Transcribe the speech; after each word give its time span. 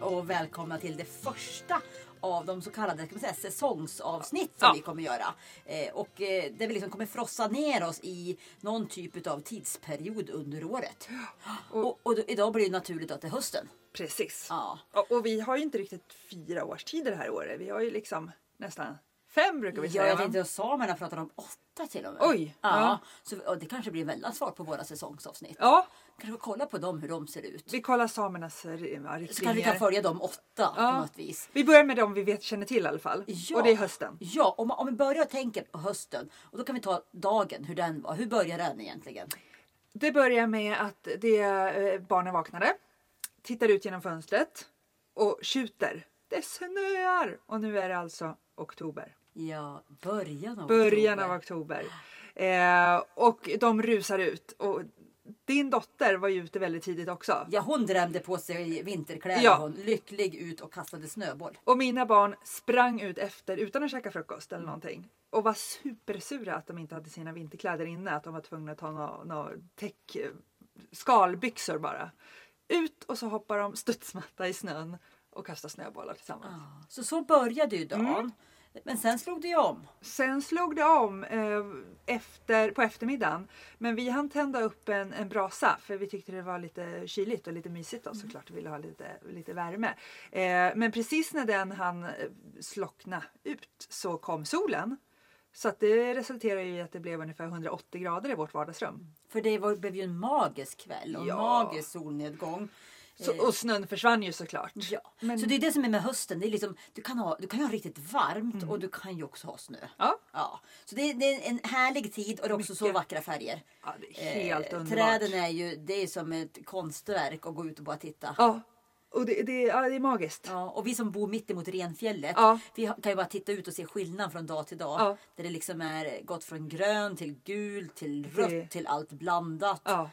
och 0.00 0.30
välkomna 0.30 0.78
till 0.78 0.96
det 0.96 1.04
första 1.04 1.80
av 2.20 2.46
de 2.46 2.62
så 2.62 2.70
kallade 2.70 3.06
kan 3.06 3.08
man 3.12 3.20
säga, 3.20 3.34
säsongsavsnitt 3.34 4.50
som 4.58 4.66
Ja. 4.66 4.72
vi 4.74 4.80
kommer 4.80 5.02
göra. 5.02 5.34
Eh, 5.64 5.94
och 5.94 6.20
eh, 6.20 6.52
där 6.52 6.66
vi 6.66 6.74
liksom 6.74 6.90
kommer 6.90 7.06
frossa 7.06 7.48
ner 7.48 7.88
oss 7.88 8.00
i 8.02 8.38
någon 8.60 8.86
typ 8.88 9.26
av 9.26 9.40
tidsperiod 9.40 10.30
under 10.30 10.64
året. 10.64 11.08
Och, 11.70 12.00
och, 12.02 12.16
då, 12.16 12.22
idag 12.26 12.52
blir 12.52 12.64
det 12.64 12.70
naturligt 12.72 13.10
att 13.10 13.20
det 13.20 13.26
är 13.26 13.30
hösten. 13.32 13.68
Precis. 13.92 14.46
Ja. 14.50 14.78
Och, 14.92 15.12
och 15.12 15.26
vi 15.26 15.40
har 15.40 15.56
ju 15.56 15.62
inte 15.62 15.78
riktigt 15.78 16.12
fyra 16.30 16.64
årstider 16.64 17.10
det 17.10 17.16
här 17.16 17.30
året. 17.30 17.60
Vi 17.60 17.70
har 17.70 17.80
ju 17.80 17.90
liksom 17.90 18.30
nästan 18.56 18.98
fem 19.30 19.60
brukar 19.60 19.82
vi 19.82 19.88
Ja, 19.88 19.92
säga. 19.92 20.06
jag 20.06 20.14
va? 20.14 20.20
tänkte 20.22 20.40
att 20.40 20.48
samerna 20.48 20.94
pratar 20.94 21.16
om 21.16 21.30
åtta 21.34 21.86
till 21.90 22.06
och 22.06 22.12
med. 22.12 22.22
Oj, 22.24 22.56
Ja. 22.60 22.80
ja. 22.80 22.98
Så, 23.22 23.38
och 23.50 23.58
det 23.58 23.66
kanske 23.66 23.90
blir 23.90 24.04
väldigt 24.04 24.34
svar 24.36 24.50
på 24.50 24.62
våra 24.64 24.84
säsongsavsnitt. 24.84 25.56
Ja, 25.60 25.86
Kanske 26.20 26.38
kolla 26.40 26.66
på 26.66 26.78
dem 26.78 26.98
hur 27.00 27.08
de 27.08 27.26
ser 27.26 27.42
ut. 27.42 27.72
vi 27.72 27.80
kollar 27.80 28.06
samernas 28.06 28.64
ja, 28.64 28.70
Så 28.72 28.78
kanske 28.78 29.18
vi 29.18 29.26
riktlinjer. 29.26 29.62
kan 29.64 29.78
följa 29.78 30.02
dem 30.02 30.22
åtta 30.22 30.66
på 30.66 30.74
Ja. 30.76 31.00
något 31.00 31.18
vis. 31.18 31.48
Vi 31.52 31.64
börjar 31.64 31.84
med 31.84 31.96
dem 31.96 32.14
vi 32.14 32.22
vet 32.22 32.42
känner 32.42 32.66
till 32.66 32.84
i 32.84 32.88
alla 32.88 32.98
fall. 32.98 33.24
Ja. 33.26 33.56
Och 33.56 33.62
det 33.62 33.70
är 33.70 33.76
hösten. 33.76 34.16
Ja, 34.20 34.54
om, 34.58 34.70
om 34.70 34.86
vi 34.86 34.92
börjar 34.92 35.24
tänka 35.24 35.62
på 35.62 35.78
hösten. 35.78 36.30
Och 36.42 36.58
då 36.58 36.64
kan 36.64 36.74
vi 36.74 36.80
ta 36.80 37.02
dagen, 37.10 37.64
hur 37.64 37.74
den 37.74 38.02
var. 38.02 38.14
Hur 38.14 38.26
börjar 38.26 38.58
den 38.58 38.80
egentligen? 38.80 39.28
Det 39.92 40.12
börjar 40.12 40.46
med 40.46 40.76
att 40.80 41.08
det, 41.20 41.38
eh, 41.40 42.00
barnen 42.00 42.32
vaknade, 42.34 42.74
tittar 43.42 43.68
ut 43.68 43.84
genom 43.84 44.02
fönstret 44.02 44.66
och 45.14 45.38
tjuter. 45.42 46.06
Det 46.28 46.44
snöar! 46.44 47.38
Och 47.46 47.60
nu 47.60 47.78
är 47.78 47.88
det 47.88 47.98
alltså 47.98 48.36
oktober. 48.56 49.14
Ja, 49.32 49.82
början 50.02 50.58
av 50.58 50.68
Början 50.68 51.18
oktober. 51.18 51.24
av 51.24 51.36
oktober. 51.38 51.84
Eh, 52.34 53.02
och 53.14 53.50
de 53.60 53.82
rusar 53.82 54.18
ut. 54.18 54.52
Och 54.58 54.80
din 55.48 55.70
dotter 55.70 56.14
var 56.14 56.28
ju 56.28 56.44
ute 56.44 56.58
väldigt 56.58 56.82
tidigt 56.82 57.08
också. 57.08 57.46
Ja, 57.50 57.60
hon 57.60 57.86
drämde 57.86 58.20
på 58.20 58.38
sig 58.38 58.82
vinterkläder. 58.82 59.42
Ja. 59.42 59.56
Hon 59.56 59.72
lycklig 59.72 60.34
ut 60.34 60.60
och 60.60 60.72
kastade 60.72 61.08
snöboll. 61.08 61.58
Och 61.64 61.78
mina 61.78 62.06
barn 62.06 62.34
sprang 62.44 63.00
ut 63.00 63.18
efter 63.18 63.56
utan 63.56 63.84
att 63.84 63.90
käka 63.90 64.10
frukost 64.10 64.52
eller 64.52 64.64
någonting. 64.64 65.08
Och 65.30 65.44
var 65.44 65.54
supersura 65.54 66.54
att 66.54 66.66
de 66.66 66.78
inte 66.78 66.94
hade 66.94 67.10
sina 67.10 67.32
vinterkläder 67.32 67.86
inne. 67.86 68.10
Att 68.10 68.24
de 68.24 68.34
var 68.34 68.40
tvungna 68.40 68.72
att 68.72 68.78
ta 68.78 68.90
några 68.90 69.24
nå 69.24 69.50
täck, 69.74 70.16
skalbyxor 70.92 71.78
bara. 71.78 72.10
Ut 72.68 73.04
och 73.04 73.18
så 73.18 73.28
hoppar 73.28 73.58
de 73.58 73.76
studsmatta 73.76 74.48
i 74.48 74.52
snön 74.52 74.96
och 75.30 75.46
kastar 75.46 75.68
snöbollar 75.68 76.14
tillsammans. 76.14 76.52
Ja, 76.58 76.86
Så 76.88 77.04
så 77.04 77.22
började 77.22 77.76
ju 77.76 77.84
dagen. 77.84 78.06
Mm. 78.06 78.32
Men 78.84 78.98
sen 78.98 79.18
slog 79.18 79.42
det 79.42 79.56
om. 79.56 79.86
Sen 80.00 80.42
slog 80.42 80.76
det 80.76 80.84
om 80.84 81.24
eh, 81.24 81.64
efter, 82.16 82.70
på 82.70 82.82
eftermiddagen. 82.82 83.48
Men 83.78 83.94
vi 83.96 84.08
hann 84.08 84.28
tända 84.30 84.60
upp 84.60 84.88
en, 84.88 85.12
en 85.12 85.28
brasa 85.28 85.76
för 85.82 85.96
vi 85.96 86.06
tyckte 86.08 86.32
det 86.32 86.42
var 86.42 86.58
lite 86.58 87.02
kyligt 87.06 87.46
och 87.46 87.52
lite 87.52 87.68
mysigt 87.68 88.04
då 88.04 88.14
såklart. 88.14 88.50
Vi 88.50 88.54
ville 88.54 88.68
ha 88.70 88.78
lite, 88.78 89.06
lite 89.28 89.52
värme. 89.52 89.94
Eh, 90.30 90.76
men 90.76 90.92
precis 90.92 91.32
när 91.34 91.44
den 91.44 91.72
hann 91.72 92.04
eh, 92.04 92.10
slockna 92.60 93.22
ut 93.44 93.86
så 93.88 94.18
kom 94.18 94.44
solen. 94.44 94.96
Så 95.52 95.68
att 95.68 95.80
det 95.80 96.14
resulterade 96.14 96.62
i 96.66 96.80
att 96.80 96.92
det 96.92 97.00
blev 97.00 97.20
ungefär 97.20 97.44
180 97.44 98.00
grader 98.00 98.30
i 98.30 98.34
vårt 98.34 98.54
vardagsrum. 98.54 99.14
För 99.28 99.40
det 99.40 99.58
var, 99.58 99.76
blev 99.76 99.96
ju 99.96 100.02
en 100.02 100.18
magisk 100.18 100.78
kväll 100.78 101.16
och 101.16 101.22
en 101.22 101.28
Ja. 101.28 101.36
magisk 101.36 101.90
solnedgång. 101.90 102.68
Så, 103.20 103.32
Eh, 103.32 103.40
och 103.40 103.54
snön 103.54 103.86
försvann 103.86 104.22
ju 104.22 104.32
såklart. 104.32 104.72
Ja, 104.74 105.00
Men- 105.20 105.38
så 105.38 105.46
det 105.46 105.54
är 105.54 105.58
det 105.58 105.72
som 105.72 105.84
är 105.84 105.88
med 105.88 106.02
hösten. 106.02 106.40
Det 106.40 106.46
är 106.46 106.50
liksom, 106.50 106.76
du, 106.92 107.02
kan 107.02 107.18
ha, 107.18 107.36
du 107.40 107.46
kan 107.46 107.58
ju 107.60 107.66
ha 107.66 107.72
riktigt 107.72 107.98
varmt 108.12 108.54
Mm. 108.54 108.70
och 108.70 108.78
du 108.80 108.88
kan 108.88 109.16
ju 109.16 109.24
också 109.24 109.46
ha 109.46 109.58
snö. 109.58 109.78
Ja. 109.96 110.18
Ja. 110.32 110.60
Så 110.84 110.94
det 110.94 111.02
är, 111.10 111.14
det 111.14 111.24
är 111.34 111.48
en 111.50 111.60
härlig 111.62 112.14
tid 112.14 112.40
och 112.40 112.48
det 112.48 112.54
är 112.54 112.58
också 112.58 112.74
så 112.74 112.84
Mycket. 112.84 112.94
vackra 112.94 113.20
färger. 113.22 113.62
Ja, 113.84 113.94
det 114.00 114.28
är 114.28 114.34
helt 114.42 114.72
Eh, 114.72 114.80
underbart. 114.80 114.98
Träden 115.20 115.34
är 115.44 115.48
ju 115.48 115.76
det 115.76 116.02
är 116.02 116.06
som 116.06 116.32
ett 116.32 116.58
konstverk 116.64 117.46
att 117.46 117.54
gå 117.54 117.66
ut 117.66 117.78
och 117.78 117.84
bara 117.84 117.96
titta. 117.96 118.34
Ja, 118.38 118.60
och 119.10 119.26
det, 119.26 119.42
det, 119.42 119.62
ja, 119.62 119.80
det 119.88 119.94
är 119.96 120.00
magiskt. 120.00 120.46
Ja, 120.48 120.70
och 120.70 120.86
vi 120.86 120.94
som 120.94 121.10
bor 121.10 121.28
mitt 121.28 121.50
emot 121.50 121.68
Renfjället, 121.68 122.32
Ja. 122.36 122.58
vi 122.74 122.86
kan 122.86 123.12
ju 123.12 123.16
bara 123.16 123.26
titta 123.26 123.52
ut 123.52 123.68
och 123.68 123.74
se 123.74 123.86
skillnad 123.86 124.32
från 124.32 124.46
dag 124.46 124.66
till 124.66 124.78
dag. 124.78 125.00
Ja. 125.00 125.16
Där 125.36 125.44
det 125.44 125.50
liksom 125.50 125.80
är 125.80 126.22
gått 126.24 126.44
från 126.44 126.68
grön 126.68 127.16
till 127.16 127.34
gul 127.44 127.88
till 127.88 128.22
Det- 128.22 128.28
rött 128.62 128.70
till 128.70 128.86
allt 128.86 129.10
blandat. 129.12 129.80
Ja. 129.84 130.10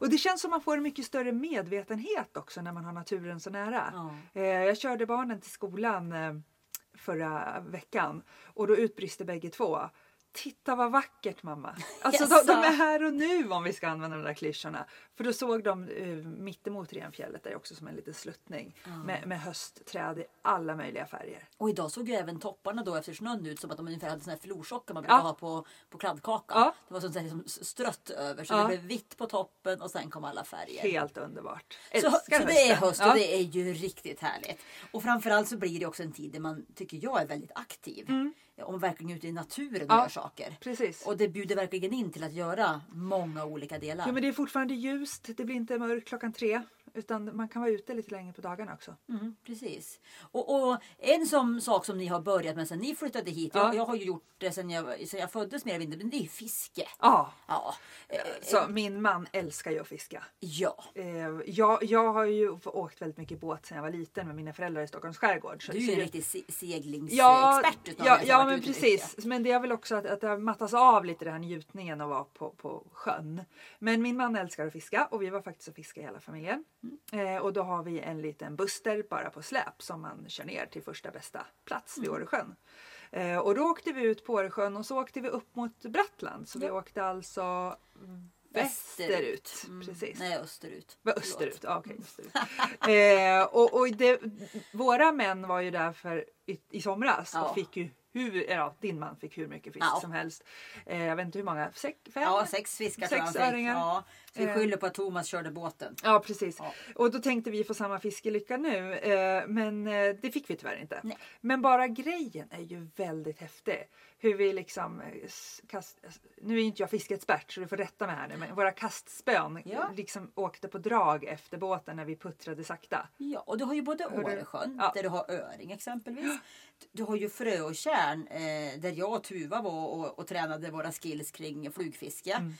Och 0.00 0.10
det 0.10 0.18
känns 0.18 0.40
som 0.40 0.50
man 0.50 0.60
får 0.60 0.76
en 0.76 0.82
mycket 0.82 1.04
större 1.04 1.32
medvetenhet 1.32 2.36
också 2.36 2.62
när 2.62 2.72
man 2.72 2.84
har 2.84 2.92
naturen 2.92 3.40
så 3.40 3.50
nära. 3.50 3.92
Ja. 3.94 4.14
Eh, 4.40 4.44
Jag 4.44 4.76
körde 4.78 5.06
barnen 5.06 5.40
till 5.40 5.50
skolan 5.50 6.12
eh, 6.12 6.34
förra 6.96 7.60
veckan 7.60 8.22
och 8.44 8.66
då 8.66 8.76
utbrister 8.76 9.24
bägge 9.24 9.50
två. 9.50 9.80
Titta 10.32 10.74
vad 10.74 10.92
vackert 10.92 11.42
mamma! 11.42 11.76
Alltså 12.02 12.24
de, 12.24 12.28
de 12.46 12.52
Jaså? 12.52 12.52
är 12.52 12.72
här 12.76 13.04
och 13.04 13.12
nu 13.14 13.50
om 13.50 13.62
vi 13.62 13.72
ska 13.72 13.88
använda 13.88 14.16
de 14.16 14.22
där 14.22 14.34
klyschorna. 14.34 14.86
För 15.16 15.24
då 15.24 15.32
såg 15.32 15.64
de 15.64 15.88
eh, 15.88 16.06
mittemot 16.16 16.92
Renfjället 16.92 17.44
där 17.44 17.56
också 17.56 17.74
som 17.74 17.86
en 17.88 17.94
liten 17.94 18.14
sluttning 18.14 18.76
med, 19.04 19.26
med 19.26 19.40
höstträd 19.40 20.18
i 20.18 20.24
alla 20.42 20.74
möjliga 20.74 21.06
färger. 21.06 21.48
Och 21.56 21.70
idag 21.70 21.90
såg 21.90 22.08
ju 22.08 22.14
även 22.14 22.40
topparna 22.40 22.82
då 22.84 22.94
efter 22.94 23.12
snön 23.12 23.46
ut 23.46 23.60
som 23.60 23.70
att 23.70 23.76
de 23.76 23.86
ungefär 23.86 24.08
hade 24.08 24.22
sån 24.22 24.30
här 24.30 24.38
florsocker 24.38 24.94
man 24.94 25.02
brukar 25.02 25.16
Ja. 25.16 25.20
ha 25.22 25.34
på, 25.34 25.66
på 25.90 25.98
kladdkaka. 25.98 26.54
Ja. 26.54 26.74
Det 26.88 26.94
var 26.94 27.00
sånt 27.00 27.14
där 27.14 27.22
liksom 27.22 27.44
strött 27.46 28.10
över 28.10 28.44
så 28.44 28.54
Ja. 28.54 28.58
det 28.62 28.66
blev 28.68 28.80
vitt 28.80 29.16
på 29.16 29.26
toppen 29.26 29.80
och 29.82 29.90
sen 29.90 30.10
kom 30.10 30.24
alla 30.24 30.44
färger. 30.44 30.82
Helt 30.82 31.18
underbart! 31.18 31.78
Så, 31.92 31.96
Älskar 31.96 32.40
så 32.40 32.46
det 32.46 32.52
är 32.52 32.68
hösten. 32.74 32.88
höst 32.88 33.00
Ja. 33.00 33.08
och 33.08 33.14
det 33.18 33.34
är 33.36 33.42
ju 33.42 33.72
riktigt 33.72 34.20
härligt. 34.20 34.60
Och 34.92 35.02
framförallt 35.02 35.48
så 35.48 35.56
blir 35.56 35.80
det 35.80 35.86
också 35.86 36.02
en 36.02 36.12
tid 36.12 36.32
där 36.32 36.40
man 36.40 36.66
tycker 36.74 36.98
jag 37.02 37.22
är 37.22 37.26
väldigt 37.26 37.52
aktiv. 37.54 38.06
Om 38.62 38.78
verkligen 38.78 39.16
ute 39.16 39.28
i 39.28 39.32
naturen 39.32 39.82
och. 39.82 39.86
Ja, 39.88 40.02
gör 40.02 40.08
saker. 40.08 40.56
Precis. 40.60 41.06
Och 41.06 41.16
det 41.16 41.28
bjuder 41.28 41.56
verkligen 41.56 41.92
in 41.92 42.12
till 42.12 42.24
att 42.24 42.32
göra 42.32 42.80
många 42.92 43.44
olika 43.44 43.78
delar. 43.78 44.04
Jo, 44.06 44.12
men 44.14 44.22
det 44.22 44.28
är 44.28 44.32
fortfarande 44.32 44.74
ljust. 44.74 45.30
Det 45.36 45.44
blir 45.44 45.56
inte 45.56 45.78
mörkt 45.78 46.08
klockan 46.08 46.32
tre. 46.32 46.62
Utan 46.94 47.36
man 47.36 47.48
kan 47.48 47.62
vara 47.62 47.70
ute 47.72 47.94
lite 47.94 48.10
längre 48.10 48.32
på 48.32 48.40
dagarna 48.40 48.74
också. 48.74 48.96
Mm, 49.08 49.36
precis. 49.46 50.00
Och, 50.20 50.70
och 50.70 50.78
en 50.98 51.26
som, 51.26 51.60
sak 51.60 51.84
som 51.86 51.98
ni 51.98 52.06
har 52.06 52.20
börjat 52.20 52.56
med 52.56 52.68
sen 52.68 52.78
ni 52.78 52.94
flyttade 52.94 53.30
hit. 53.30 53.52
Ja. 53.54 53.60
Jag, 53.66 53.74
jag 53.74 53.84
har 53.86 53.94
ju 53.96 54.04
gjort 54.04 54.24
det 54.38 54.52
sen 54.52 54.70
jag, 54.70 55.08
sen 55.08 55.20
jag 55.20 55.32
föddes 55.32 55.64
mer 55.64 55.74
eller 55.74 55.86
mindre. 55.86 55.98
Men 55.98 56.10
det 56.10 56.16
är 56.24 56.28
fiske. 56.28 56.88
Ja, 57.00 57.32
Ja. 57.48 57.74
Eh, 58.08 58.18
så 58.42 58.68
min 58.68 59.02
man 59.02 59.26
älskar 59.32 59.70
ju 59.70 59.80
att 59.80 59.88
fiska. 59.88 60.24
ja. 60.40 60.84
Eh, 60.94 61.04
jag, 61.46 61.84
jag 61.84 62.12
har 62.12 62.24
ju 62.24 62.50
åkt 62.64 63.02
väldigt 63.02 63.18
mycket 63.18 63.40
båt 63.40 63.66
sedan 63.66 63.76
jag 63.76 63.82
var 63.82 63.90
liten 63.90 64.26
med 64.26 64.36
mina 64.36 64.52
föräldrar 64.52 64.82
i 64.82 64.86
Stockholms 64.88 65.18
skärgård. 65.18 65.66
Så, 65.66 65.72
Du 65.72 65.78
är 65.78 65.82
ju 65.82 65.92
en 65.92 66.00
riktig 66.00 66.24
se- 66.24 66.44
seglingsexpert. 66.48 67.18
Ja, 67.98 68.04
ja, 68.06 68.18
ja 68.24 68.44
men 68.46 68.60
precis. 68.62 69.16
Men 69.24 69.42
det 69.42 69.50
är 69.52 69.60
väl 69.60 69.72
också 69.72 69.94
att, 69.94 70.06
att 70.06 70.20
det 70.20 70.28
har 70.28 70.38
mattats 70.38 70.74
av 70.74 71.04
lite 71.04 71.24
den 71.24 71.32
här 71.32 71.40
njutningen 71.40 72.00
att 72.00 72.08
vara 72.08 72.24
på, 72.24 72.50
på 72.50 72.86
sjön. 72.92 73.42
Men 73.78 74.02
min 74.02 74.16
man 74.16 74.36
älskar 74.36 74.66
att 74.66 74.72
fiska 74.72 75.06
och 75.10 75.22
vi 75.22 75.30
var 75.30 75.42
faktiskt 75.42 75.68
och 75.68 75.74
fiska 75.74 76.00
hela 76.00 76.20
familjen. 76.20 76.64
Eh, 77.12 77.36
och 77.36 77.52
då 77.52 77.62
har 77.62 77.82
vi 77.82 78.00
en 78.00 78.22
liten 78.22 78.56
buster 78.56 79.04
bara 79.10 79.30
på 79.30 79.42
släp 79.42 79.82
som 79.82 80.00
man 80.00 80.24
kör 80.28 80.44
ner 80.44 80.66
till 80.66 80.82
första 80.82 81.10
bästa 81.10 81.46
plats 81.64 81.98
vid 81.98 82.08
Mm. 82.08 82.20
Åresjön. 82.20 82.56
Eh, 83.10 83.38
och 83.38 83.54
då 83.54 83.62
åkte 83.70 83.92
vi 83.92 84.02
ut 84.02 84.24
på 84.24 84.32
Åresjön 84.34 84.76
och 84.76 84.86
så 84.86 85.00
åkte 85.00 85.20
vi 85.20 85.28
upp 85.28 85.56
mot 85.56 85.82
Brattland. 85.82 86.48
Så 86.48 86.58
vi 86.58 86.66
Ja. 86.66 86.72
åkte 86.72 87.04
alltså 87.04 87.76
västerut. 88.52 89.64
Mm. 89.68 89.86
Precis. 89.86 90.18
Nej, 90.18 90.36
österut. 90.38 90.98
Var 91.02 91.18
österut, 91.18 91.64
okej. 91.64 91.96
österut. 92.00 92.32
eh, 92.88 93.42
och 93.56 93.74
och 93.80 93.88
det, 93.88 94.20
våra 94.72 95.12
män 95.12 95.48
var 95.48 95.60
ju 95.60 95.70
där 95.70 95.92
för 95.92 96.24
i, 96.46 96.58
i 96.70 96.82
somras 96.82 97.30
Ja. 97.34 97.48
och 97.48 97.54
fick 97.54 97.76
ju 97.76 97.90
hur, 98.12 98.50
ja, 98.50 98.74
din 98.80 98.98
man 98.98 99.16
fick 99.16 99.38
hur 99.38 99.46
mycket 99.48 99.72
fisk 99.72 99.84
Ja. 99.94 99.98
som 100.00 100.12
helst. 100.12 100.44
Eh, 100.86 101.04
jag 101.04 101.16
vet 101.16 101.26
inte 101.26 101.38
hur 101.38 101.44
många, 101.44 101.72
sex, 101.74 101.98
fem? 102.14 102.22
Ja, 102.22 102.46
sex 102.46 102.76
fiskar 102.76 103.06
tror 103.06 103.18
jag 103.18 103.24
han 103.24 103.32
Sex 103.32 103.50
fick. 103.54 103.66
Ja, 103.66 104.04
så 104.34 104.40
vi 104.40 104.46
Eh. 104.48 104.54
skyller 104.54 104.76
på 104.76 104.86
att 104.86 104.94
Thomas 104.94 105.26
körde 105.26 105.50
båten. 105.50 105.96
Ja, 106.02 106.20
precis. 106.26 106.56
Ja. 106.58 106.72
Och 106.94 107.10
då 107.10 107.18
tänkte 107.18 107.50
vi 107.50 107.64
få 107.64 107.74
samma 107.74 107.98
fiskelycka 107.98 108.56
nu. 108.56 108.94
Eh, 108.94 109.46
men 109.46 109.86
eh, 109.86 110.14
det 110.22 110.30
fick 110.32 110.50
vi 110.50 110.56
tyvärr 110.56 110.80
inte. 110.80 111.00
Nej. 111.02 111.18
Men 111.40 111.62
bara 111.62 111.88
grejen 111.88 112.48
är 112.50 112.60
ju 112.62 112.88
väldigt 112.96 113.40
häftig. 113.40 113.78
Hur 114.22 114.34
vi 114.34 114.52
liksom... 114.52 115.00
eh, 115.00 115.30
Kast, 115.68 115.98
nu 116.42 116.58
är 116.58 116.62
inte 116.62 116.82
jag 116.82 116.90
fiskeexpert 116.90 117.52
så 117.52 117.60
du 117.60 117.68
får 117.68 117.76
rätta 117.76 118.06
mig 118.06 118.16
här 118.16 118.28
nu. 118.28 118.36
Men 118.36 118.54
våra 118.54 118.72
kastspön 118.72 119.62
Ja. 119.64 119.90
liksom 119.96 120.32
åkte 120.34 120.68
på 120.68 120.78
drag 120.78 121.24
efter 121.24 121.58
båten 121.58 121.96
när 121.96 122.04
vi 122.04 122.16
puttrade 122.16 122.64
sakta. 122.64 123.08
Ja, 123.16 123.40
och 123.40 123.58
du 123.58 123.64
har 123.64 123.74
ju 123.74 123.82
både? 123.82 124.06
Åresjön, 124.06 124.76
Ja. 124.78 124.92
där 124.94 125.02
du 125.02 125.08
har 125.08 125.30
öring 125.30 125.72
exempelvis. 125.72 126.38
Du 126.92 127.02
har 127.02 127.16
ju 127.16 127.28
Frö 127.28 127.60
och 127.60 127.74
Tjärn, 127.76 128.26
eh, 128.26 128.80
där 128.80 128.92
jag 128.98 129.12
och 129.12 129.24
Tuva 129.24 129.62
var 129.62 129.86
och, 129.88 130.18
och 130.18 130.26
tränade 130.26 130.70
våra 130.70 130.92
skills 130.92 131.30
kring 131.30 131.72
flugfiske. 131.72 132.32
Mm. 132.32 132.54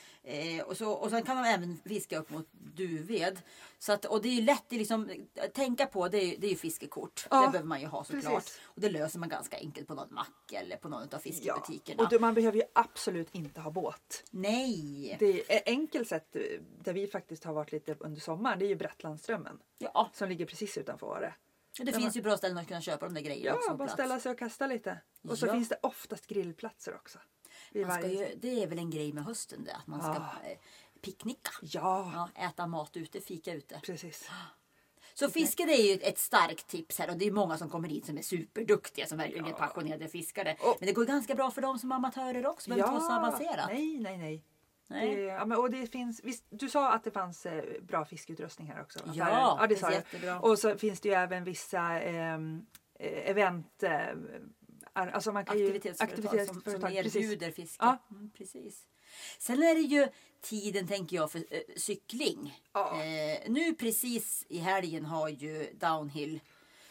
Eh, 0.58 0.64
och, 0.64 0.76
så, 0.76 0.90
och 0.92 1.10
sen 1.10 1.22
kan 1.22 1.36
man 1.36 1.44
även 1.44 1.60
även 1.60 1.76
fiska 1.88 2.18
upp 2.18 2.30
mot 2.30 2.46
Duved. 2.52 3.38
Så 3.82 3.92
att, 3.92 4.04
och 4.04 4.22
det 4.22 4.28
är 4.28 4.32
ju 4.32 4.42
lätt 4.42 4.66
att 4.66 4.72
liksom, 4.72 5.10
tänka 5.54 5.86
på, 5.86 6.08
det 6.08 6.18
är, 6.18 6.36
det 6.38 6.46
är 6.46 6.50
ju 6.50 6.56
fiskekort. 6.56 7.26
Ja, 7.30 7.40
det 7.40 7.50
behöver 7.50 7.68
man 7.68 7.80
ju 7.80 7.86
ha 7.86 8.04
såklart. 8.04 8.34
precis. 8.34 8.60
Och 8.64 8.80
det 8.80 8.90
löser 8.90 9.18
man 9.18 9.28
ganska 9.28 9.56
enkelt 9.56 9.86
på 9.88 9.94
någon 9.94 10.14
mack 10.14 10.52
eller 10.52 10.76
på 10.76 10.88
någon 10.88 11.02
av 11.02 11.08
Ja. 11.12 11.18
fiskebutikerna. 11.18 12.02
Och 12.02 12.08
du, 12.08 12.18
man 12.18 12.34
behöver 12.34 12.58
ju 12.58 12.64
absolut 12.72 13.34
inte 13.34 13.60
ha 13.60 13.70
båt. 13.70 14.24
Nej! 14.30 15.16
Det 15.18 15.26
är 15.52 15.56
ett 15.56 15.62
enkelt 15.68 16.08
sätt 16.08 16.36
eh, 16.36 16.42
där 16.78 16.92
vi 16.92 17.06
faktiskt 17.06 17.44
har 17.44 17.52
varit 17.52 17.72
lite 17.72 17.96
under 18.00 18.20
sommaren. 18.20 18.58
Det 18.58 18.64
är 18.64 18.68
ju 18.68 18.76
Brattlandströmmen 18.76 19.58
Ja, 19.78 20.10
som 20.14 20.28
ligger 20.28 20.46
precis 20.46 20.78
utanför 20.78 21.06
Åre. 21.06 21.34
det 21.78 21.92
finns 21.92 22.16
ju 22.16 22.22
bra 22.22 22.36
ställen 22.36 22.58
att 22.58 22.68
kunna 22.68 22.80
köpa 22.80 23.06
de 23.06 23.14
där 23.14 23.20
grejerna 23.22 23.56
också 23.56 23.66
Ja, 23.68 23.72
på 23.72 23.78
bara 23.78 23.88
ställa 23.88 24.20
sig 24.20 24.32
och 24.32 24.38
kasta 24.38 24.66
lite. 24.66 24.98
Och 25.28 25.38
så 25.38 25.46
Ja. 25.46 25.52
finns 25.52 25.68
det 25.68 25.78
oftast 25.82 26.26
grillplatser 26.26 26.94
också. 26.94 27.18
Man 27.74 28.10
ju, 28.10 28.28
det 28.36 28.62
är 28.62 28.66
väl 28.66 28.78
en 28.78 28.90
grej 28.90 29.12
med 29.12 29.24
hösten 29.24 29.64
det, 29.64 29.74
att 29.74 29.86
man 29.86 30.00
ska 30.00 30.10
Ah. 30.10 30.34
eh, 30.44 30.58
picknicka. 31.02 31.50
Ja, 31.62 32.28
Ja, 32.36 32.44
äta 32.46 32.66
mat 32.66 32.96
ute, 32.96 33.20
fika 33.20 33.52
ute. 33.54 33.80
precis. 33.84 34.30
Så 35.14 35.30
fiske 35.30 35.64
det 35.66 35.72
är 35.72 35.94
ju 35.96 36.00
ett 36.02 36.18
starkt 36.18 36.66
tips 36.68 36.98
här 36.98 37.10
och 37.10 37.16
det 37.16 37.26
är 37.26 37.30
många 37.32 37.58
som 37.58 37.70
kommer 37.70 37.88
hit 37.88 38.06
som 38.06 38.18
är 38.18 38.22
superduktiga 38.22 39.06
som 39.06 39.18
verkligen 39.18 39.44
är 39.44 39.50
Ja. 39.50 39.56
passionerade 39.56 40.08
fiskare. 40.08 40.56
Och- 40.60 40.76
Men 40.80 40.86
det 40.86 40.92
går 40.92 41.04
ganska 41.04 41.34
bra 41.34 41.50
för 41.50 41.62
dem 41.62 41.78
som 41.78 41.92
amatörer 41.92 42.46
också. 42.46 42.70
Behöver 42.70 42.92
inte 42.94 43.04
vara 43.04 43.10
så 43.20 43.26
avancerat. 43.26 43.68
nej, 43.72 43.98
nej, 44.00 44.18
nej. 44.18 44.44
Nej. 44.86 45.16
Det, 45.16 45.22
ja, 45.22 45.44
men, 45.44 45.58
och 45.58 45.70
det 45.70 45.86
finns, 45.86 46.20
visst, 46.24 46.44
du 46.50 46.68
sa 46.68 46.92
att 46.92 47.04
det 47.04 47.10
fanns 47.10 47.46
eh, 47.46 47.64
bra 47.82 48.04
fiskeutrustning 48.04 48.68
här 48.68 48.80
också? 48.82 48.98
Ja, 49.14 49.24
Affärer. 49.24 49.38
ja 49.40 49.58
det 49.60 49.66
det 49.74 49.76
sa 49.76 49.86
är 49.86 49.90
jag. 49.92 49.98
jättebra. 49.98 50.40
Och 50.40 50.58
så 50.58 50.78
finns 50.78 51.00
det 51.00 51.08
ju 51.08 51.14
även 51.14 51.44
vissa 51.44 52.00
ehm, 52.00 52.66
eh, 52.98 53.30
event... 53.30 53.82
Eh, 53.82 54.06
alltså 54.92 55.32
man 55.32 55.44
kan 55.44 55.58
ju, 55.58 55.64
Aktivitetsföretag 55.66 56.46
som, 56.46 56.62
som 56.80 56.86
erbjuder 56.92 57.50
fiske. 57.50 57.84
Ja. 57.84 57.98
Mm, 58.10 58.30
precis. 58.30 58.86
Sen 59.38 59.62
är 59.62 59.74
det 59.74 59.80
ju 59.80 60.08
tiden 60.40 60.86
tänker 60.86 61.16
jag 61.16 61.32
för 61.32 61.38
eh, 61.38 61.60
cykling. 61.76 62.60
Ja. 62.72 63.02
Eh, 63.02 63.50
nu 63.50 63.74
precis 63.74 64.46
i 64.48 64.58
helgen 64.58 65.04
har 65.04 65.28
ju 65.28 65.66
downhill 65.80 66.40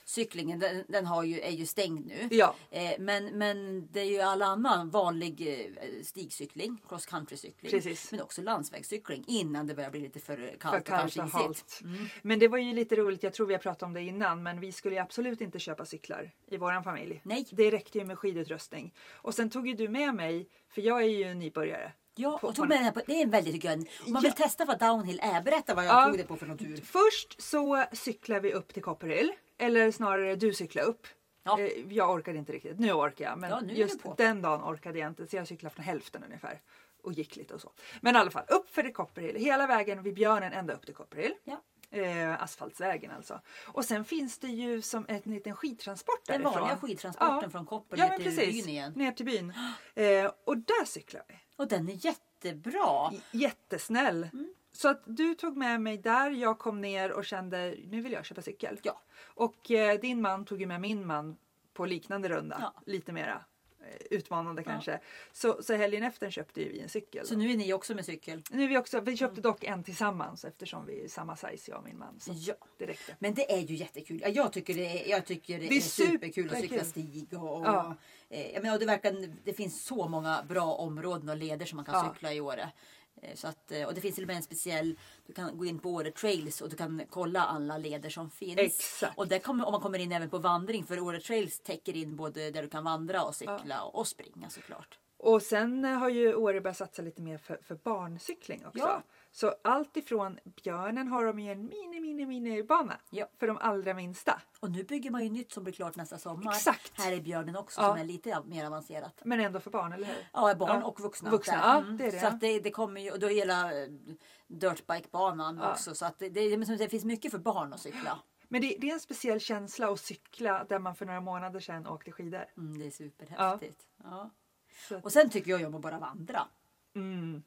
cyklingen 0.10 0.60
den, 0.60 0.84
den 0.88 1.06
har 1.06 1.24
ju, 1.24 1.40
är 1.40 1.52
ju 1.52 1.66
stängd 1.66 2.06
nu. 2.06 2.28
Ja. 2.32 2.56
Eh, 2.72 2.92
men, 3.00 3.26
men 3.26 3.88
det 3.92 4.00
är 4.00 4.06
ju 4.06 4.20
all 4.20 4.42
annan 4.42 4.90
vanlig 4.90 5.48
eh, 5.48 6.04
stigcykling, 6.04 6.78
cross 6.88 7.06
country 7.06 7.38
cykling. 7.38 7.72
Precis. 7.72 8.12
Men 8.12 8.22
också 8.22 8.42
landsvägscykling 8.42 9.24
innan 9.28 9.68
det 9.68 9.76
börjar 9.76 9.90
bli 9.90 10.00
lite 10.00 10.20
för 10.20 10.56
kallt 10.60 10.74
för 10.74 10.80
och 10.80 10.86
kanske 10.86 11.22
och 11.22 11.30
halt. 11.30 11.82
Men 12.22 12.40
det 12.40 12.48
var 12.48 12.58
ju 12.58 12.74
lite 12.74 12.96
roligt, 12.96 13.24
jag 13.24 13.34
tror 13.34 13.48
vi 13.48 13.54
har 13.54 13.62
pratat 13.62 13.84
om 13.84 13.94
det 13.94 14.02
innan, 14.02 14.44
men 14.44 14.60
vi 14.60 14.72
skulle 14.72 14.96
ju 14.96 15.02
absolut 15.02 15.42
inte 15.42 15.60
köpa 15.60 15.86
cyklar 15.86 16.32
i 16.48 16.58
våran 16.58 16.84
familj. 16.84 17.22
Nej. 17.24 17.48
Det 17.52 17.72
räckte 17.72 17.98
ju 17.98 18.06
med 18.06 18.20
skidutrustning. 18.20 18.94
Och 19.12 19.34
sen 19.34 19.50
tog 19.50 19.68
ju 19.68 19.74
du 19.74 19.90
med 19.90 20.16
mig, 20.16 20.50
för 20.70 20.82
jag 20.82 21.02
är 21.02 21.08
ju 21.08 21.34
nybörjare. 21.34 21.92
Ja, 22.16 22.38
På- 22.42 22.48
och 22.48 22.56
tog 22.56 22.68
med 22.68 22.84
den 22.84 22.94
på, 22.94 23.02
det 23.08 23.14
är 23.14 23.24
en 23.24 23.30
väldigt 23.30 23.56
jag, 23.56 23.88
om 24.06 24.14
man 24.14 24.22
vill 24.22 24.34
Ja. 24.38 24.44
testa 24.44 24.66
vad 24.66 24.80
downhill 24.80 25.20
är, 25.24 25.42
berätta 25.42 25.74
vad 25.76 25.86
jag 25.86 26.02
Ja. 26.02 26.06
tog 26.06 26.18
det 26.18 26.24
på 26.24 26.36
för 26.36 26.46
någon 26.46 26.58
tur. 26.58 26.78
Först 26.82 27.42
så 27.42 27.86
cyklar 27.94 28.40
vi 28.40 28.54
upp 28.54 28.74
till 28.74 28.84
Copperhill, 28.84 29.32
eller 29.58 29.92
snarare 29.92 30.36
du 30.36 30.54
cyklar 30.54 30.84
upp. 30.84 31.08
Ja. 31.44 31.60
Eh, 31.60 31.70
Jag 31.94 32.10
orkade 32.12 32.38
inte 32.38 32.52
riktigt, 32.54 32.80
nu 32.80 32.92
orkar 32.94 33.26
jag. 33.26 33.38
Men 33.40 33.50
Ja, 33.50 33.62
just 33.74 34.00
den 34.18 34.42
dagen 34.42 34.62
orkade 34.74 35.00
jag 35.00 35.08
inte 35.08 35.28
så 35.28 35.36
jag 35.36 35.48
cyklade 35.48 35.76
från 35.76 35.86
hälften 35.86 36.24
ungefär. 36.24 36.60
Och 37.04 37.14
gick 37.14 37.36
lite 37.36 37.54
och 37.54 37.62
så. 37.62 37.72
Men 38.02 38.16
i 38.16 38.20
alla 38.20 38.32
fall, 38.32 38.46
upp 38.48 38.70
för 38.70 38.94
Copperhill. 38.94 39.36
Hela 39.36 39.68
vägen 39.68 40.04
vid 40.04 40.14
Björnen 40.14 40.54
ända 40.54 40.74
upp 40.74 40.86
till 40.86 40.96
Copperhill. 40.96 41.34
Ja. 41.44 41.62
Eh, 41.92 42.44
asfaltsvägen 42.44 43.12
alltså. 43.12 43.40
Och 43.68 43.86
sen 43.86 44.06
finns 44.06 44.40
det 44.40 44.48
ju 44.48 44.82
som 44.82 45.06
en 45.08 45.22
liten 45.26 45.56
skidtransport 45.56 46.26
Den 46.26 46.42
därifrån. 46.42 46.62
vanliga 46.62 46.78
skidtransporten 46.78 47.40
Ja. 47.44 47.50
från 47.50 47.66
Koppel 47.66 48.00
Ja 48.00 48.10
till 48.16 48.24
precis, 48.26 48.66
byn 48.66 48.70
igen. 48.76 48.94
ner 48.96 49.12
till 49.12 49.26
byn. 49.26 49.54
Eh, 49.96 50.32
och 50.46 50.58
där 50.58 50.86
cyklar 50.86 51.24
vi. 51.28 51.36
Och 51.60 51.68
den 51.68 51.90
är 51.90 52.06
jättebra. 52.06 53.12
Jättesnäll. 53.32 54.30
Mm. 54.34 54.54
Så 54.72 54.90
att 54.90 55.02
du 55.06 55.36
tog 55.36 55.58
med 55.58 55.82
mig 55.82 55.98
där, 55.98 56.32
jag 56.32 56.60
kom 56.60 56.82
ner 56.82 57.12
och 57.12 57.26
kände 57.26 57.76
nu 57.88 58.02
vill 58.02 58.12
jag 58.12 58.26
köpa 58.26 58.42
cykel. 58.42 58.80
Ja. 58.84 59.02
Och 59.22 59.72
eh, 59.72 60.00
din 60.00 60.22
man 60.22 60.46
tog 60.46 60.62
ju 60.62 60.68
med 60.68 60.82
min 60.82 61.08
man 61.08 61.38
på 61.74 61.86
liknande 61.86 62.30
runda. 62.30 62.58
Ja. 62.62 62.82
Lite 62.86 63.12
mera 63.12 63.42
utmanande 64.10 64.64
kanske. 64.64 65.00
Så, 65.32 65.64
så 65.64 65.76
helgen 65.76 66.04
efter 66.04 66.30
köpte 66.30 66.60
vi 66.60 66.80
en 66.80 66.90
cykel. 66.90 67.28
Så 67.28 67.36
nu 67.36 67.52
är 67.52 67.58
ni 67.58 67.74
också 67.74 67.96
med 67.96 68.06
cykel. 68.06 68.42
nu 68.52 68.64
är 68.64 68.68
vi, 68.68 68.78
också, 68.78 69.00
vi 69.00 69.18
köpte 69.18 69.42
dock 69.42 69.64
en 69.64 69.84
tillsammans 69.84 70.46
eftersom 70.46 70.86
vi 70.86 71.04
är 71.04 71.08
samma 71.08 71.36
size 71.36 71.72
jag 71.72 71.78
och 71.80 71.86
min 71.86 71.98
man. 71.98 72.20
Så 72.20 72.32
Ja. 72.36 72.54
det 72.78 72.86
räckte. 72.86 73.16
Men 73.20 73.34
det 73.34 73.52
är 73.52 73.60
ju 73.60 73.76
jättekul. 73.76 74.22
Ja, 74.22 74.28
Jag 74.28 74.54
tycker 74.54 74.74
det 74.74 75.06
är, 75.06 75.10
jag 75.10 75.26
tycker 75.26 75.60
det 75.60 75.68
Det 75.68 75.74
är 75.74 75.78
är 75.78 75.82
superkul 75.82 76.50
att 76.54 76.60
cykla 76.62 76.84
stig. 76.84 77.28
Och, 77.34 77.58
och, 77.60 77.66
Ja. 77.66 77.96
eh, 78.30 78.52
jag 78.54 78.64
menar, 78.64 78.80
det, 78.80 78.86
verkar, 78.86 79.30
det 79.44 79.54
finns 79.54 79.84
så 79.86 80.08
många 80.08 80.44
bra 80.50 80.74
områden 80.74 81.30
och 81.30 81.38
leder 81.38 81.66
som 81.66 81.76
man 81.76 81.86
kan 81.86 81.96
Ja. 81.96 82.14
cykla 82.14 82.34
i 82.34 82.42
Åre. 82.42 82.70
Eh, 83.22 83.36
Så 83.36 83.48
att, 83.48 83.72
eh, 83.72 83.84
och 83.88 83.94
det 83.94 84.02
finns 84.02 84.16
till 84.16 84.24
och 84.24 84.28
med 84.28 84.36
en 84.36 84.44
speciell, 84.44 84.98
du 85.28 85.34
kan 85.34 85.58
gå 85.58 85.66
in 85.66 85.80
på 85.80 85.90
Åre 85.90 86.12
Trails 86.12 86.62
och 86.62 86.70
du 86.70 86.76
kan 86.76 87.02
kolla 87.10 87.44
alla 87.46 87.78
leder 87.78 88.10
som 88.10 88.30
finns. 88.30 88.60
Exakt. 88.60 89.18
Och 89.18 89.28
där 89.28 89.40
kommer, 89.40 89.66
om 89.66 89.72
man 89.72 89.82
kommer 89.82 90.00
in 90.00 90.12
även 90.12 90.30
på 90.30 90.38
vandring 90.38 90.84
för 90.86 91.00
Åre 91.00 91.20
Trails 91.20 91.60
täcker 91.60 91.96
in 91.96 92.16
både 92.16 92.52
där 92.52 92.62
du 92.62 92.70
kan 92.70 92.84
vandra 92.84 93.24
och 93.24 93.36
cykla 93.36 93.84
och, 93.84 93.96
och 94.00 94.08
springa 94.08 94.50
såklart. 94.50 95.00
Och 95.18 95.42
sen 95.42 95.84
har 95.84 96.10
ju 96.10 96.36
Åre 96.36 96.62
börjat 96.62 96.78
satsa 96.78 97.02
lite 97.02 97.22
mer 97.22 97.38
för, 97.38 97.60
för 97.64 97.76
barncykling 97.76 98.66
också. 98.66 98.80
Ja. 98.80 99.04
Så 99.32 99.56
allt 99.64 99.98
ifrån 99.98 100.40
Björnen 100.64 101.08
har 101.08 101.26
de 101.26 101.40
ju 101.40 101.52
en 101.52 101.66
mini 101.66 102.00
mini 102.00 102.26
mini 102.26 102.64
bana 102.64 103.00
Ja. 103.10 103.28
för 103.40 103.48
de 103.48 103.58
allra 103.58 103.94
minsta. 103.94 104.42
Och 104.60 104.72
nu 104.72 104.84
bygger 104.84 105.12
man 105.12 105.24
ju 105.24 105.30
nytt 105.30 105.52
som 105.52 105.64
blir 105.64 105.74
klart 105.74 105.96
nästa 105.96 106.18
sommar. 106.18 106.52
Exakt. 106.52 106.92
Här 107.02 107.12
är 107.12 107.22
björnen 107.22 107.56
också 107.56 107.82
Ja. 107.82 107.88
som 107.88 107.98
är 107.98 108.06
lite 108.06 108.42
mer 108.46 108.66
avancerat. 108.66 109.22
Men 109.26 109.40
ändå 109.40 109.60
för 109.60 109.72
barn, 109.72 109.94
eller 109.94 110.08
hur? 110.08 110.28
Ja, 110.34 110.56
barn 110.56 110.80
Ja. 110.82 110.88
och 110.88 111.00
vuxna. 111.00 111.30
Vuxna, 111.30 111.54
ja, 111.54 111.82
det 111.82 112.06
är 112.06 112.12
det. 112.12 112.20
Så 112.20 112.28
att 112.28 112.40
det, 112.40 112.60
det 112.60 112.72
kommer 112.72 113.02
ju, 113.02 113.12
och 113.12 113.20
då 113.20 113.28
är 113.30 113.36
hela 113.36 113.82
eh, 113.82 113.88
dirtbikebanan 114.48 115.62
också. 115.62 115.96
Så 115.96 116.06
att 116.06 116.20
det, 116.20 116.30
det, 116.30 116.90
finns 116.90 117.06
mycket 117.06 117.32
för 117.32 117.40
barn 117.40 117.74
att 117.74 117.80
cykla. 117.80 118.20
Men 118.48 118.62
det, 118.62 118.78
det 118.80 118.90
är 118.90 118.94
en 118.94 119.00
speciell 119.00 119.40
känsla 119.40 119.92
att 119.92 120.00
cykla 120.00 120.64
där 120.64 120.80
man 120.80 120.96
för 120.96 121.06
några 121.06 121.22
månader 121.22 121.60
sedan 121.60 121.88
åkte 121.88 122.12
skidor. 122.12 122.46
Mm, 122.58 122.80
det 122.80 122.86
är 122.88 122.92
superhäftigt. 122.92 123.82
Ja. 124.04 124.30
Och 125.04 125.12
sen 125.12 125.30
tycker 125.30 125.52
jag 125.52 125.68
om 125.68 125.76
att 125.76 125.82
bara 125.82 126.00
vandra. 126.00 126.42
mm, 126.96 127.44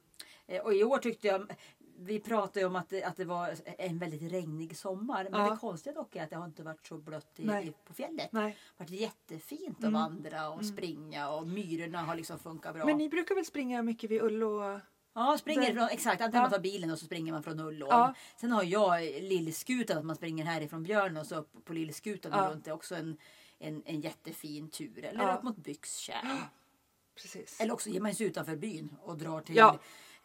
Och 0.64 0.74
i 0.74 0.84
år 0.84 0.98
tyckte 0.98 1.26
jag, 1.26 1.52
vi 1.98 2.20
pratade 2.20 2.60
ju 2.60 2.66
om 2.66 2.76
att 2.76 2.88
det, 2.88 3.04
att 3.04 3.16
det 3.16 3.24
var 3.24 3.54
en 3.78 3.98
väldigt 3.98 4.32
regnig 4.32 4.76
sommar. 4.76 5.28
Men 5.30 5.40
Ja. 5.40 5.50
det 5.50 5.56
konstiga 5.56 5.94
dock 5.94 6.16
är 6.16 6.22
att 6.24 6.30
det 6.30 6.36
har 6.36 6.44
inte 6.44 6.62
varit 6.62 6.86
så 6.86 6.98
blött 6.98 7.32
i, 7.40 7.42
i, 7.42 7.72
på 7.84 7.94
fjället. 7.94 8.32
nej. 8.32 8.56
Det 8.76 8.84
har 8.84 8.86
varit 8.90 9.00
jättefint 9.00 9.76
att 9.78 9.84
Mm. 9.84 9.92
vandra 9.92 10.50
och 10.50 10.64
springa 10.66 11.30
och 11.30 11.46
myrorna 11.46 12.02
har 12.02 12.14
liksom 12.16 12.38
funkat 12.38 12.74
bra. 12.74 12.84
Men 12.86 12.98
ni 12.98 13.08
brukar 13.08 13.34
väl 13.34 13.44
springa 13.44 13.82
mycket 13.82 14.10
vid 14.10 14.22
Ullo? 14.22 14.80
Ja, 15.14 15.37
springer 15.38 15.62
Där- 15.62 15.75
från, 15.75 15.88
exakt. 15.88 16.20
Antingen 16.22 16.34
Ja. 16.37 16.42
man 16.42 16.50
tar 16.50 16.58
bilen 16.58 16.90
och 16.90 16.99
så 16.99 17.04
springer 17.04 17.32
man 17.32 17.42
från 17.42 17.61
Ullån. 17.61 17.88
Ja. 17.90 18.14
Sen 18.40 18.52
har 18.52 18.62
jag 18.62 19.02
Lillskutan, 19.02 19.99
att 19.99 20.04
man 20.04 20.16
springer 20.16 20.44
härifrån 20.44 20.82
Björn 20.82 21.16
och 21.16 21.26
så 21.26 21.37
upp 21.37 21.64
på 21.64 21.72
Lillskutan 21.72 22.32
Ja. 22.34 22.44
och 22.46 22.50
runt. 22.52 22.64
Det 22.64 22.70
är 22.70 22.75
också 22.75 22.94
en, 22.94 23.16
en, 23.58 23.82
en 23.87 24.00
jättefin 24.00 24.68
tur. 24.70 25.04
Eller 25.04 25.22
Ja. 25.25 25.34
upp 25.37 25.42
mot 25.42 25.56
Byxtjärn. 25.56 26.38
Precis. 27.14 27.61
Eller 27.61 27.72
också 27.72 27.90
ger 27.90 28.00
man 28.00 28.14
sig 28.14 28.26
utanför 28.26 28.56
byn 28.56 28.96
och 29.02 29.18
drar 29.18 29.40
till, 29.40 29.56
Ja. 29.56 29.78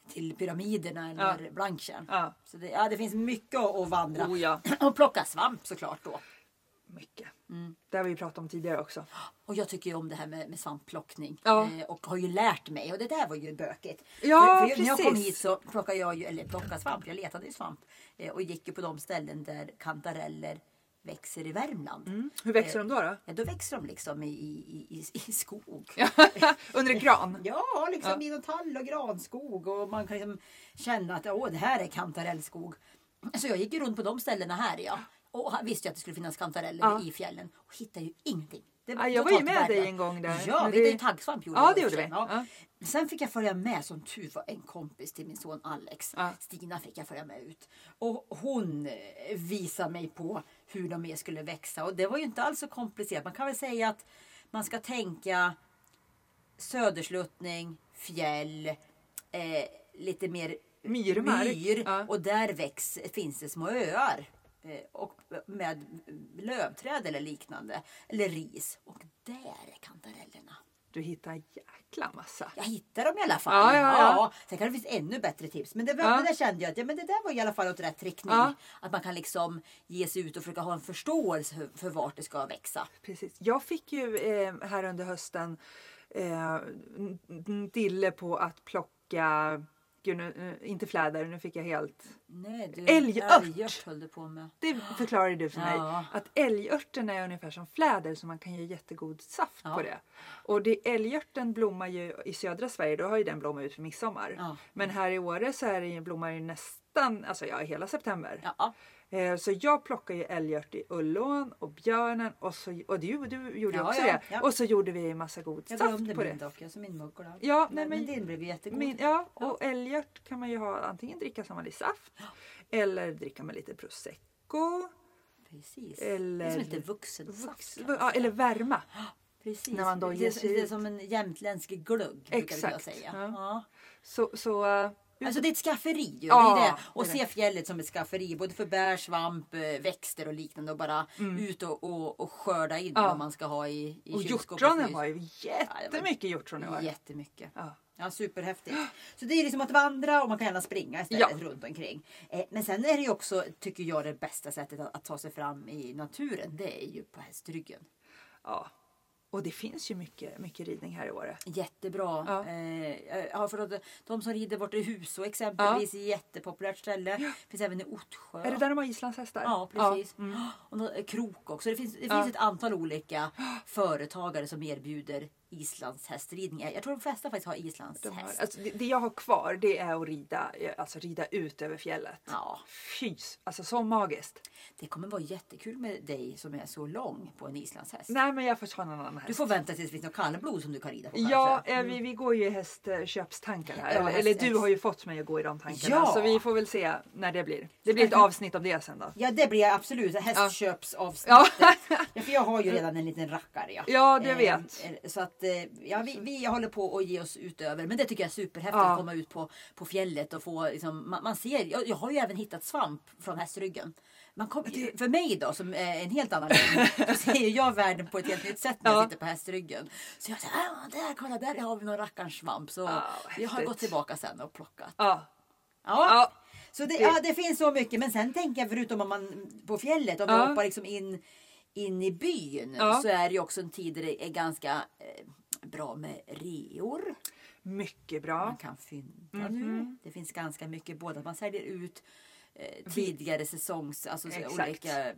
Till 0.09 0.35
pyramiderna 0.35 1.11
eller 1.11 1.51
Blanktjärn. 1.51 2.05
Ja. 2.09 2.33
Så 2.45 2.57
det, 2.57 2.69
ja, 2.69 2.89
det 2.89 2.97
finns 2.97 3.13
mycket 3.13 3.59
att 3.59 3.89
vandra. 3.89 4.25
Oh 4.27 4.39
ja, 4.39 4.61
Och 4.79 4.95
plocka 4.95 5.25
svamp 5.25 5.67
såklart 5.67 5.99
då. 6.03 6.19
mycket. 6.87 7.27
Mm. 7.49 7.75
Det 7.89 7.97
har 7.97 8.03
vi 8.03 8.15
pratat 8.15 8.37
om 8.37 8.49
tidigare 8.49 8.79
också. 8.81 9.05
Och 9.45 9.55
jag 9.55 9.67
tycker 9.69 9.89
ju 9.89 9.95
om 9.95 10.09
det 10.09 10.15
här 10.15 10.27
med, 10.27 10.49
med 10.49 10.59
svampplockning. 10.59 11.41
Ja. 11.43 11.69
Eh, 11.79 11.85
och 11.85 12.07
har 12.07 12.17
ju 12.17 12.27
lärt 12.27 12.69
mig. 12.69 12.93
Och 12.93 12.99
det 12.99 13.07
där 13.07 13.27
var 13.27 13.35
ju 13.35 13.55
bökigt. 13.55 14.03
Ja, 14.21 14.67
för, 14.69 14.75
för 14.75 14.81
När 14.81 14.87
jag 14.87 14.97
kom 14.99 15.15
hit 15.15 15.37
så 15.37 15.55
plockade 15.55 15.97
jag 15.97 16.15
ju, 16.15 16.23
eller 16.25 16.45
plockade 16.45 16.79
svamp, 16.79 17.07
jag 17.07 17.15
letade 17.15 17.45
ju 17.45 17.51
svamp. 17.51 17.79
Eh, 18.17 18.31
och 18.31 18.41
gick 18.41 18.67
ju 18.67 18.73
på 18.73 18.81
de 18.81 18.99
ställen 18.99 19.43
där 19.43 19.71
kantareller 19.77 20.59
växer 21.07 21.47
i 21.47 21.51
Värmland. 21.51 22.07
Mm. 22.07 22.29
Hur 22.43 22.53
växer 22.53 22.79
de 22.79 22.87
då? 22.87 22.95
då? 23.01 23.17
Ja, 23.25 23.33
då 23.33 23.43
växer 23.43 23.77
de 23.77 23.85
liksom 23.85 24.23
i, 24.23 24.27
i, 24.29 24.87
i, 24.89 25.05
i 25.27 25.31
skog. 25.31 25.63
Under 26.73 26.93
en 26.93 26.99
gran? 26.99 27.37
Ja, 27.43 27.87
liksom 27.91 28.21
Ja. 28.21 28.37
i 28.37 28.41
tall 28.41 28.77
och 28.77 28.85
granskog. 28.85 29.67
Och 29.67 29.89
man 29.89 30.07
kan 30.07 30.17
liksom 30.17 30.37
känna 30.75 31.15
att 31.15 31.25
Åh, 31.25 31.49
det 31.51 31.57
här 31.57 31.79
är 31.79 31.87
kantarellskog. 31.87 32.75
Så 33.37 33.47
jag 33.47 33.57
gick 33.57 33.73
runt 33.73 33.95
på 33.95 34.03
de 34.03 34.19
ställena 34.19 34.55
här. 34.55 34.77
Ja. 34.79 34.99
Och 35.31 35.53
visste 35.63 35.87
ju 35.87 35.89
att 35.89 35.95
det 35.95 36.01
skulle 36.01 36.15
finnas 36.15 36.37
kantareller 36.37 36.79
Ja. 36.83 37.01
i 37.03 37.11
fjällen. 37.11 37.49
Och 37.55 37.77
hittade 37.77 38.05
ju 38.05 38.13
ingenting. 38.23 38.63
Det 38.85 38.93
Ja, 38.93 39.07
jag 39.09 39.23
var 39.23 39.31
ju 39.31 39.43
med 39.43 39.67
dig 39.67 39.85
en 39.87 39.97
gång 39.97 40.21
där. 40.21 40.41
Ja, 40.47 40.69
vi 40.71 40.79
det- 40.81 40.89
ju 40.89 40.97
taggsvamp. 40.97 41.45
gjorde 41.45 41.59
Ja, 41.59 41.73
det 41.75 41.81
gjorde 41.81 41.95
vi. 41.95 42.07
Ja. 42.11 42.27
Ja. 42.79 42.85
Sen 42.85 43.09
fick 43.09 43.21
jag 43.21 43.31
följa 43.31 43.53
med 43.53 43.85
som 43.85 44.01
tur 44.01 44.29
var 44.33 44.43
en 44.47 44.61
kompis 44.61 45.13
till 45.13 45.25
min 45.27 45.37
son 45.37 45.59
Alex. 45.63 46.13
Ja. 46.17 46.29
Stina 46.39 46.79
fick 46.79 46.97
jag 46.97 47.07
följa 47.07 47.25
med 47.25 47.43
ut. 47.43 47.69
Och 47.99 48.25
hon 48.29 48.85
eh, 48.85 48.93
visade 49.37 49.89
mig 49.89 50.07
på 50.07 50.43
hur 50.67 50.89
de 50.89 51.01
mer 51.01 51.15
skulle 51.15 51.43
växa. 51.43 51.83
Och 51.85 51.95
det 51.95 52.07
var 52.07 52.17
ju 52.17 52.23
inte 52.23 52.43
alls 52.43 52.59
så 52.59 52.67
komplicerat. 52.67 53.23
Man 53.23 53.33
kan 53.33 53.45
väl 53.45 53.55
säga 53.55 53.89
att 53.89 54.05
man 54.51 54.63
ska 54.63 54.79
tänka 54.79 55.53
södersluttning, 56.57 57.77
fjäll, 57.93 58.67
eh, 59.31 59.65
lite 59.93 60.27
mer 60.27 60.57
Myrmark. 60.81 61.45
myr. 61.47 61.83
Ja. 61.85 62.05
Och 62.07 62.21
där 62.21 62.53
väx, 62.53 62.99
finns 63.13 63.39
det 63.39 63.49
små 63.49 63.69
öar. 63.69 64.29
Eh, 64.63 64.79
och 64.91 65.19
med 65.45 66.01
lövträd 66.37 67.05
eller 67.05 67.19
liknande. 67.19 67.83
Eller 68.07 68.29
ris. 68.29 68.79
Och 68.83 69.01
där 69.23 69.33
är 69.73 69.77
kantarellerna. 69.79 70.57
Du 70.91 71.01
hittar 71.01 71.33
jäkla 71.33 72.11
massa. 72.13 72.51
Jag 72.55 72.63
hittar 72.63 73.05
dem 73.05 73.17
i 73.17 73.21
alla 73.21 73.39
fall. 73.39 73.75
Ja, 73.75 73.81
ja, 73.81 73.97
ja. 73.97 74.31
Sen 74.49 74.57
kan 74.57 74.67
det 74.67 74.79
finnas 74.79 74.95
ännu 74.95 75.19
bättre 75.19 75.47
tips. 75.47 75.75
Men 75.75 75.85
det, 75.85 75.93
var, 75.93 76.03
Ja. 76.03 76.17
det 76.17 76.23
där 76.23 76.33
kände 76.35 76.63
jag 76.63 76.71
att 76.71 76.77
ja, 76.77 76.85
men 76.85 76.95
det 76.95 77.03
där 77.03 77.23
var 77.23 77.31
i 77.31 77.39
alla 77.39 77.53
fall 77.53 77.67
åt 77.67 77.79
rätt 77.79 78.03
riktning. 78.03 78.33
Ja. 78.35 78.53
Att 78.81 78.91
man 78.91 79.01
kan 79.01 79.15
liksom 79.15 79.61
ge 79.87 80.07
sig 80.07 80.27
ut 80.27 80.37
och 80.37 80.43
försöka 80.43 80.61
ha 80.61 80.73
en 80.73 80.81
förståelse 80.81 81.55
för, 81.55 81.69
för 81.77 81.89
vart 81.89 82.15
det 82.15 82.23
ska 82.23 82.45
växa. 82.45 82.87
Precis. 83.01 83.35
Jag 83.39 83.63
fick 83.63 83.91
ju 83.93 84.17
eh, 84.17 84.53
här 84.61 84.83
under 84.83 85.05
hösten 85.05 85.57
eh, 86.09 86.57
dille 87.73 88.11
på 88.11 88.35
att 88.37 88.65
plocka, 88.65 89.63
gud, 90.03 90.17
nu, 90.17 90.57
eh, 90.61 90.69
inte 90.71 90.87
fläder, 90.87 91.25
nu 91.25 91.39
fick 91.39 91.55
jag 91.55 91.63
helt 91.63 92.03
Nej, 92.25 92.71
du, 92.75 92.85
Älgört. 92.85 93.41
älgört 93.43 93.85
höll 93.85 93.99
du 93.99 94.07
på 94.07 94.27
med. 94.27 94.49
Det 94.59 94.75
förklarade 94.97 95.35
du 95.35 95.49
för 95.49 95.59
mig. 95.59 95.77
Ja. 95.77 96.05
Att 96.13 96.25
älgörten 96.33 97.09
är 97.09 97.23
ungefär 97.23 97.49
som 97.49 97.67
fläder 97.67 98.15
så 98.15 98.27
man 98.27 98.39
kan 98.39 98.55
ge 98.55 98.63
jättegod 98.63 99.21
saft 99.21 99.61
Ja. 99.63 99.75
på 99.75 99.81
det. 99.81 99.97
Och 100.43 100.61
det, 100.61 100.87
älgörten 100.93 101.53
blommar 101.53 101.87
ju 101.87 102.13
i 102.25 102.33
södra 102.33 102.69
Sverige, 102.69 102.95
då 102.95 103.07
har 103.07 103.17
ju 103.17 103.23
den 103.23 103.39
blommat 103.39 103.63
ut 103.63 103.73
för 103.73 103.81
midsommar. 103.81 104.35
Ja. 104.37 104.57
Men 104.73 104.89
här 104.89 105.09
i 105.11 105.19
Åre 105.19 105.53
så 105.53 105.65
är 105.65 105.81
det, 105.81 105.87
ju- 105.87 106.01
blommar 106.01 106.31
det 106.31 106.39
nästan, 106.39 107.25
alltså 107.25 107.45
ja, 107.45 107.57
hela 107.57 107.87
september. 107.87 108.41
Ja. 109.09 109.17
Eh, 109.17 109.35
så 109.37 109.51
jag 109.61 109.83
plockar 109.85 110.15
ju 110.15 110.23
älgört 110.23 110.75
i 110.75 110.83
Ullån 110.89 111.53
och 111.59 111.69
björnen 111.71 112.33
och, 112.39 112.55
så, 112.55 112.81
och 112.87 112.99
du, 112.99 113.25
du 113.25 113.57
gjorde 113.59 113.77
Ja, 113.77 113.87
också 113.89 114.01
ja, 114.01 114.05
det. 114.13 114.21
ja. 114.31 114.41
Och 114.41 114.53
så 114.53 114.63
gjorde 114.63 114.91
vi 114.91 115.09
en 115.11 115.17
massa 115.17 115.41
god 115.41 115.63
Jag 115.67 115.79
saft 115.79 115.97
på 115.97 116.03
min 116.03 116.17
det. 116.17 116.33
dock, 116.33 116.61
alltså 116.61 116.79
min 116.79 116.97
mugg. 116.97 117.13
Ja, 117.39 117.67
men, 117.71 117.89
nej, 117.89 117.97
men- 117.99 118.05
din 118.15 118.25
blev 118.25 118.43
jättegod. 118.43 118.79
Min, 118.79 118.97
ja, 118.99 119.29
och 119.33 119.57
älgört 119.63 120.23
kan 120.23 120.39
man 120.39 120.49
ju 120.49 120.57
ha 120.57 120.79
antingen 120.79 121.19
dricka 121.19 121.43
som 121.43 121.55
vanlig 121.55 121.73
saft 121.73 122.13
eller 122.69 123.11
dricka 123.11 123.43
med 123.43 123.55
lite 123.55 123.75
prosecco. 123.75 124.87
Precis. 125.49 125.99
Eller- 126.01 126.45
Det 126.45 126.51
är 126.51 126.51
som 126.51 126.59
lite 126.61 126.79
vuxensaft. 126.79 127.77
Vux, 127.77 127.79
ja, 127.99 128.11
eller 128.11 128.29
värma. 128.29 128.81
Precis. 129.43 129.73
när 129.77 129.83
man 129.83 129.99
då 129.99 130.09
det, 130.09 130.15
ger 130.15 130.31
sig 130.31 130.49
det 130.49 130.59
är 130.59 130.63
ut. 130.63 130.69
som 130.69 130.85
en 130.85 130.99
jämtländsk 130.99 131.69
glugg. 131.69 132.17
brukar 132.29 132.57
jag 132.71 132.81
säga. 132.81 133.11
ja. 133.13 133.27
Ja. 133.35 133.63
Så, 134.01 134.31
så 134.33 134.65
eh, 134.65 134.91
Alltså 135.25 135.41
det 135.41 135.47
är 135.47 135.51
ett 135.51 135.57
skafferi 135.57 136.17
ju. 136.21 136.27
Ja, 136.27 136.55
det. 136.55 136.81
Och 136.93 137.03
det 137.03 137.09
se 137.09 137.25
fjället 137.25 137.67
som 137.67 137.79
ett 137.79 137.85
skafferi. 137.89 138.35
Både 138.35 138.53
för 138.53 138.65
bär, 138.65 138.97
svamp, 138.97 139.53
eh, 139.53 139.59
växter 139.61 140.27
och 140.27 140.33
liknande. 140.33 140.71
Och 140.71 140.77
bara 140.77 141.07
ut 141.39 141.63
och, 141.63 141.83
och, 141.83 142.19
och 142.19 142.31
skörda 142.31 142.77
in 142.79 142.87
Mm. 142.87 143.03
Ja. 143.03 143.07
vad 143.07 143.17
man 143.17 143.31
ska 143.31 143.45
ha 143.45 143.67
i, 143.67 144.01
i 144.05 144.13
och 144.13 144.21
hjortronen 144.21 144.93
var 144.93 145.03
ju 145.05 145.19
jättemycket 145.41 146.29
hjortron 146.29 146.63
i 146.63 146.67
år. 146.67 146.81
Jättemycket. 146.81 147.51
Ja. 147.55 147.75
Ja, 147.99 148.11
superhäftigt. 148.11 148.77
Så 149.15 149.25
det 149.25 149.33
är 149.33 149.43
liksom 149.43 149.61
att 149.61 149.71
vandra 149.71 150.23
och 150.23 150.29
man 150.29 150.37
kan 150.37 150.47
gärna 150.47 150.61
springa 150.61 151.01
istället 151.01 151.27
Ja. 151.31 151.37
runt 151.47 151.63
omkring. 151.63 152.01
Eh, 152.29 152.45
men 152.49 152.63
sen 152.63 152.85
är 152.85 152.93
det 152.97 153.01
ju 153.03 153.09
också, 153.09 153.43
tycker 153.59 153.83
jag, 153.83 154.05
det 154.05 154.13
bästa 154.19 154.51
sättet 154.51 154.79
att, 154.79 154.95
att 154.95 155.03
ta 155.05 155.17
sig 155.17 155.31
fram 155.31 155.69
i 155.69 155.93
naturen. 155.93 156.55
Det 156.55 156.83
är 156.83 156.87
ju 156.87 157.03
på 157.03 157.21
hästryggen. 157.21 157.81
Ja. 158.43 158.67
Och 159.29 159.43
det 159.43 159.51
finns 159.51 159.91
ju 159.91 159.95
mycket, 159.95 160.37
mycket 160.39 160.67
ridning 160.67 160.91
här 160.91 161.07
i 161.07 161.11
Åre. 161.11 161.37
Jättebra. 161.45 162.25
Ja. 162.27 162.39
Eh, 162.45 163.39
har 163.39 163.47
förstått, 163.47 163.81
de 164.05 164.21
som 164.21 164.33
rider 164.33 164.57
bort 164.57 164.73
i 164.73 164.81
Huså 164.83 165.25
exempelvis 165.25 165.93
ett 165.93 166.01
jättepopulärt 166.01 166.77
ställe. 166.77 167.33
finns 167.49 167.61
även 167.61 167.81
i 167.81 167.83
Ottsjö. 167.83 168.39
Är 168.41 168.51
det 168.51 168.57
där 168.57 168.69
de 168.69 168.77
har 168.77 168.85
islandshästar? 168.85 169.43
Ja, 169.43 169.69
precis. 169.73 170.15
Ja. 170.17 170.23
Mm. 170.23 170.41
Och 170.69 171.07
krok 171.07 171.49
också. 171.49 171.69
Det 171.69 171.75
finns, 171.75 171.93
det 171.93 172.05
Ja. 172.05 172.23
finns 172.23 172.35
ett 172.35 172.41
antal 172.41 172.73
olika 172.73 173.31
företagare 173.65 174.47
som 174.47 174.63
erbjuder 174.63 175.29
islandshästridning. 175.49 176.71
Jag 176.73 176.83
tror 176.83 176.93
de 176.93 177.01
flesta 177.01 177.29
faktiskt 177.29 177.45
har 177.47 177.53
De 177.55 177.61
har, 177.61 177.67
islandshäst. 177.69 178.39
alltså, 178.41 178.59
det, 178.59 178.69
det 178.69 178.85
jag 178.85 178.99
har 178.99 179.09
kvar 179.09 179.57
det 179.61 179.77
är 179.77 180.01
att 180.01 180.07
rida, 180.07 180.51
eh, 180.53 180.71
alltså 180.77 180.99
rida 180.99 181.25
ut 181.25 181.61
över 181.61 181.77
fjället. 181.77 182.19
Ja, 182.31 182.59
Fy, 182.99 183.15
alltså 183.43 183.63
så 183.63 183.83
magiskt. 183.83 184.49
det 184.79 184.87
kommer 184.87 185.07
vara 185.07 185.21
jättekul 185.21 185.77
med 185.77 186.03
dig 186.03 186.37
som 186.37 186.53
är 186.53 186.65
så 186.65 186.87
lång 186.87 187.31
på 187.37 187.47
en 187.47 187.55
islandshäst. 187.55 188.09
Nej 188.09 188.31
men 188.33 188.45
jag 188.45 188.59
får 188.59 188.67
ta 188.67 188.85
någon 188.85 188.99
annan 188.99 189.13
Du 189.15 189.19
häst. 189.19 189.37
får 189.37 189.45
vänta 189.45 189.73
tills 189.73 189.87
det 189.87 189.91
finns 189.91 190.03
något 190.03 190.13
kallblod 190.15 190.61
som 190.61 190.73
du 190.73 190.79
kan 190.79 190.91
rida 190.91 191.09
på 191.09 191.15
Ja, 191.19 191.61
eh, 191.65 191.81
vi, 191.83 191.99
vi 191.99 192.13
går 192.13 192.35
ju 192.35 192.45
i 192.45 192.49
hästköpstankar 192.49 193.75
här. 193.77 193.93
Ja, 193.93 194.09
eller, 194.09 194.19
eller 194.19 194.33
du 194.33 194.55
har 194.57 194.67
ju 194.67 194.77
fått 194.77 195.05
mig 195.05 195.19
att 195.19 195.25
gå 195.25 195.39
i 195.39 195.43
de 195.43 195.59
tankarna. 195.59 195.95
Ja. 195.95 196.11
Så 196.13 196.21
vi 196.21 196.39
får 196.39 196.53
väl 196.53 196.67
se 196.67 196.93
när 197.13 197.31
det 197.31 197.43
blir. 197.43 197.69
Det 197.83 197.93
blir 197.93 198.03
ett 198.05 198.13
avsnitt 198.13 198.55
av 198.55 198.63
det 198.63 198.83
sen 198.83 198.99
då. 198.99 199.11
Ja 199.15 199.31
det 199.31 199.47
blir 199.49 199.65
absolut 199.65 200.15
hästköpsavsnittet. 200.19 201.27
Ja. 201.59 201.73
Ja. 202.13 202.21
för 202.21 202.31
jag 202.31 202.41
har 202.41 202.61
ju 202.63 202.71
redan 202.71 202.97
en 202.97 203.05
liten 203.05 203.29
rackare. 203.29 203.71
Ja, 203.73 203.83
Ja, 203.87 204.19
det 204.19 204.29
Eh, 204.31 204.37
vet. 204.37 204.85
eh, 205.03 205.09
Så 205.09 205.21
att 205.21 205.36
eh, 205.43 205.63
ja, 205.89 206.01
vi, 206.05 206.19
vi 206.21 206.45
håller 206.45 206.67
på 206.69 206.97
att 206.97 207.05
ge 207.05 207.21
oss 207.21 207.37
utöver. 207.37 207.87
Men 207.87 207.97
det 207.97 208.05
tycker 208.05 208.23
jag 208.23 208.27
är 208.29 208.33
superhäftigt 208.33 208.77
Ja. 208.77 208.91
att 208.91 208.97
komma 208.97 209.13
ut 209.13 209.29
på, 209.29 209.49
på 209.75 209.85
fjället 209.85 210.33
och 210.33 210.43
få 210.43 210.63
liksom, 210.69 211.09
man, 211.09 211.23
man 211.23 211.35
ser. 211.35 211.65
Jag, 211.65 211.87
jag 211.87 211.95
har 211.95 212.11
ju 212.11 212.17
även 212.17 212.37
hittat 212.37 212.63
svamp 212.63 213.01
från 213.19 213.37
hästryggen. 213.39 213.93
Man 214.33 214.47
kom, 214.47 214.63
För 214.97 215.07
mig 215.07 215.35
då 215.41 215.53
som 215.53 215.73
är 215.73 216.01
en 216.03 216.09
helt 216.09 216.33
annan 216.33 216.49
så 217.07 217.13
ser 217.13 217.47
jag 217.49 217.75
världen 217.75 218.07
på 218.07 218.17
ett 218.19 218.27
helt 218.27 218.43
nytt 218.43 218.59
sätt 218.59 218.77
när 218.83 218.91
jag 218.91 218.99
Ja. 218.99 219.03
sitter 219.03 219.17
på 219.17 219.25
hästryggen. 219.25 219.89
Så 220.19 220.31
jag 220.31 220.39
säger, 220.41 220.53
ah, 220.55 220.89
där, 220.91 221.13
kolla 221.17 221.37
där 221.37 221.55
har 221.61 221.75
vi 221.75 221.85
någon 221.85 221.97
rackarns 221.97 222.33
svamp. 222.37 222.71
Så 222.71 222.81
Ja, 222.81 223.03
jag 223.37 223.49
har 223.49 223.63
gått 223.63 223.77
tillbaka 223.77 224.17
sen 224.17 224.41
och 224.41 224.53
plockat. 224.53 224.93
Ja. 224.97 225.25
Ja. 225.85 226.33
Så 226.71 226.85
det, 226.85 227.19
det 227.23 227.33
finns 227.33 227.57
så 227.59 227.71
mycket. 227.71 227.99
Men 227.99 228.11
sen 228.11 228.33
tänker 228.33 228.61
jag 228.61 228.69
förutom 228.69 229.01
om 229.01 229.09
man 229.09 229.51
på 229.67 229.77
fjället 229.77 230.21
om 230.21 230.29
Ja. 230.29 230.45
hoppar 230.45 230.63
liksom 230.63 230.85
in, 230.85 231.23
in 231.77 232.01
i 232.03 232.11
byn 232.11 232.75
Ja. 232.77 232.99
så 233.01 233.07
är 233.07 233.29
det 233.29 233.39
också 233.39 233.61
en 233.61 233.69
tid 233.69 233.93
där 233.93 234.01
det 234.03 234.25
är 234.25 234.29
ganska 234.29 234.81
eh, 234.99 235.25
bra 235.69 235.95
med 235.95 236.21
reor. 236.27 237.15
Mycket 237.61 238.23
bra. 238.23 238.45
Man 238.45 238.57
kan 238.57 238.77
fynda 238.77 239.49
Mhm. 239.49 239.59
nu. 239.77 239.97
Det 240.03 240.11
finns 240.11 240.31
ganska 240.31 240.67
mycket 240.67 240.97
både 240.99 241.19
att 241.19 241.25
man 241.25 241.35
säljer 241.35 241.61
ut 241.61 242.03
eh, 242.53 242.91
tidigare 242.93 243.45
säsongs, 243.45 244.07
alltså 244.07 244.27
Exakt. 244.27 244.59
olika 244.59 245.13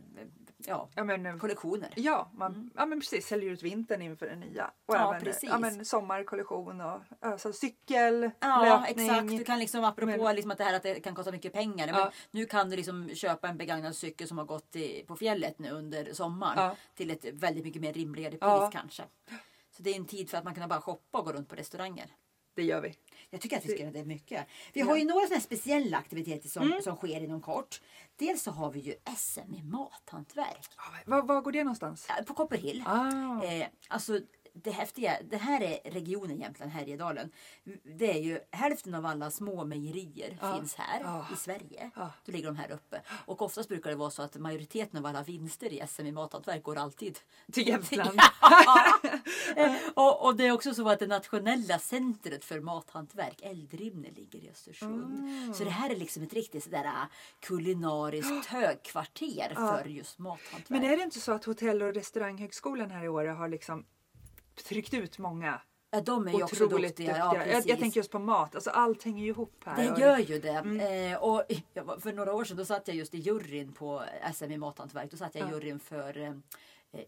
ja, 0.66 0.88
Ja 0.94 1.04
men, 1.04 1.26
eh, 1.26 1.36
kollektioner. 1.36 1.92
ja, 1.96 2.30
man, 2.34 2.70
ja 2.74 2.86
men 2.86 3.00
precis, 3.00 3.26
säljer 3.26 3.50
ut 3.50 3.62
vintern 3.62 4.02
inför 4.02 4.26
den 4.26 4.40
nya. 4.40 4.70
Och 4.86 4.94
Ja, 4.94 5.08
även 5.10 5.24
precis. 5.24 5.50
Ja, 5.50 5.58
men 5.58 5.84
sommarkollektion 5.84 6.80
och 6.80 7.00
alltså, 7.20 7.52
cykel, 7.52 8.30
Ja 8.40 8.62
löpning. 8.86 9.06
exakt. 9.06 9.28
Du 9.28 9.44
kan 9.44 9.58
liksom 9.58 9.84
apropå 9.84 10.22
Men- 10.24 10.34
liksom 10.34 10.50
att 10.50 10.58
det 10.58 10.64
här 10.64 10.74
att 10.76 10.82
det 10.82 11.00
kan 11.00 11.14
kosta 11.14 11.32
mycket 11.32 11.52
pengar. 11.52 11.86
Men 11.86 11.96
Ja. 11.96 12.12
nu 12.30 12.46
kan 12.46 12.70
du 12.70 12.76
liksom 12.76 13.08
köpa 13.14 13.48
en 13.48 13.56
begagnad 13.56 13.96
cykel 13.96 14.28
som 14.28 14.38
har 14.38 14.44
gått 14.44 14.76
i, 14.76 15.04
på 15.06 15.16
fjället 15.16 15.58
nu 15.58 15.70
under 15.70 16.12
sommaren. 16.12 16.76
Till 16.94 17.10
ett 17.10 17.24
väldigt 17.32 17.64
mycket 17.64 17.82
mer 17.82 17.92
rimligare 17.92 18.30
pris 18.30 18.72
kanske. 18.72 19.02
Så 19.76 19.82
det 19.82 19.90
är 19.90 19.96
en 19.96 20.06
tid 20.06 20.30
för 20.30 20.38
att 20.38 20.44
man 20.44 20.54
kan 20.54 20.68
bara 20.68 20.80
shoppa 20.80 21.18
och 21.18 21.24
gå 21.24 21.32
runt 21.32 21.48
på 21.48 21.54
restauranger. 21.56 22.06
Det 22.54 22.62
gör 22.62 22.80
vi. 22.80 22.94
Jag 23.30 23.40
tycker 23.40 23.56
att 23.56 23.64
vi 23.64 23.68
ska 23.68 23.80
göra 23.80 23.92
det 23.92 24.04
mycket. 24.04 24.46
Vi 24.72 24.80
har 24.80 24.96
ju 24.96 25.04
några 25.04 25.26
sådana 25.26 25.40
speciella 25.40 25.96
aktiviteter 25.96 26.48
som, 26.48 26.80
som 26.84 26.96
sker 26.96 27.20
inom 27.20 27.40
kort. 27.40 27.80
Dels 28.16 28.42
så 28.42 28.50
har 28.50 28.70
vi 28.70 28.80
ju 28.80 28.94
SM 29.16 29.54
i 29.54 29.62
mathantverk. 29.62 30.68
Var, 31.06 31.22
var 31.22 31.40
går 31.40 31.52
det 31.52 31.64
någonstans? 31.64 32.08
På 32.26 32.34
Copperhill. 32.34 32.84
Ah. 32.86 33.42
Eh, 33.44 33.66
alltså 33.88 34.20
det 34.52 34.70
häftiga, 34.70 35.16
det 35.30 35.36
här 35.36 35.60
är 35.62 35.90
regionen 35.90 36.40
Jämtland, 36.40 36.72
Härjedalen. 36.72 37.30
Det 37.98 38.10
är 38.12 38.22
ju 38.22 38.40
hälften 38.50 38.94
av 38.94 39.06
alla 39.06 39.30
små 39.30 39.64
mejerier 39.64 40.38
Ja. 40.40 40.54
finns 40.56 40.74
här 40.74 41.00
Ja. 41.04 41.26
i 41.32 41.36
Sverige. 41.36 41.90
Ja. 41.96 42.10
Då 42.24 42.32
ligger 42.32 42.46
de 42.46 42.56
här 42.56 42.70
uppe. 42.70 43.00
Och 43.26 43.42
oftast 43.42 43.68
brukar 43.68 43.90
det 43.90 43.96
vara 43.96 44.10
så 44.10 44.22
att 44.22 44.36
majoriteten 44.36 44.98
av 44.98 45.06
alla 45.06 45.22
vinster 45.22 45.72
i 45.72 45.82
SM 45.88 46.06
i 46.06 46.12
mathantverk 46.12 46.62
går 46.62 46.76
alltid 46.78 47.18
Till 47.52 47.68
Jämtland. 47.68 48.20
Eh, 49.56 49.74
och, 49.94 50.24
och 50.26 50.36
det 50.36 50.46
är 50.46 50.52
också 50.52 50.74
så 50.74 50.88
att 50.88 50.98
det 50.98 51.06
nationella 51.06 51.78
centret 51.78 52.44
för 52.44 52.60
mathantverk, 52.60 53.42
Eldrimner, 53.42 54.10
ligger 54.10 54.38
i 54.38 54.50
Östersund. 54.50 55.04
Mm. 55.04 55.54
Så 55.54 55.64
det 55.64 55.70
här 55.70 55.90
är 55.90 55.96
liksom 55.96 56.22
ett 56.22 56.32
riktigt 56.32 56.64
sådär 56.64 56.84
äh, 56.84 56.92
kulinariskt 57.40 58.46
högkvarter 58.48 59.52
för 59.54 59.84
just 59.84 60.18
mathantverk. 60.18 60.68
Men 60.68 60.84
är 60.84 60.96
det 60.96 61.02
inte 61.02 61.20
så 61.20 61.32
att 61.32 61.44
hotell 61.44 61.82
och 61.82 61.94
restauranghögskolan 61.94 62.90
här 62.90 63.04
i 63.04 63.08
Åre 63.08 63.28
har 63.28 63.48
liksom 63.48 63.84
tryckt 64.64 64.94
ut 64.94 65.18
många 65.18 65.60
ja, 65.90 66.00
de 66.00 66.28
är 66.28 66.32
ju 66.32 66.42
också 66.42 66.66
duktiga. 66.66 66.88
duktiga? 66.88 67.16
Ja, 67.18 67.46
jag, 67.46 67.66
jag 67.66 67.78
tänker 67.78 68.00
just 68.00 68.10
på 68.10 68.18
mat, 68.18 68.54
alltså 68.54 68.70
allt 68.70 69.02
hänger 69.02 69.24
ju 69.24 69.28
ihop 69.30 69.62
här. 69.64 69.76
Det 69.76 70.00
gör 70.00 70.18
ju 70.18 70.38
det. 70.38 70.48
Mm. 70.48 71.12
Eh, 71.12 71.18
och 71.22 71.42
för 72.00 72.12
några 72.12 72.32
år 72.34 72.44
sedan 72.44 72.56
då 72.56 72.64
satt 72.64 72.88
jag 72.88 72.96
just 72.96 73.14
i 73.14 73.18
juryn 73.18 73.72
på 73.72 74.04
SM 74.34 74.50
i 74.50 74.56
mathantverk. 74.58 75.10
Då 75.10 75.16
satt 75.16 75.34
jag 75.34 75.48
i 75.48 75.50
Ja. 75.52 75.56
juryn 75.56 75.80
för 75.80 76.18
eh, 76.18 76.34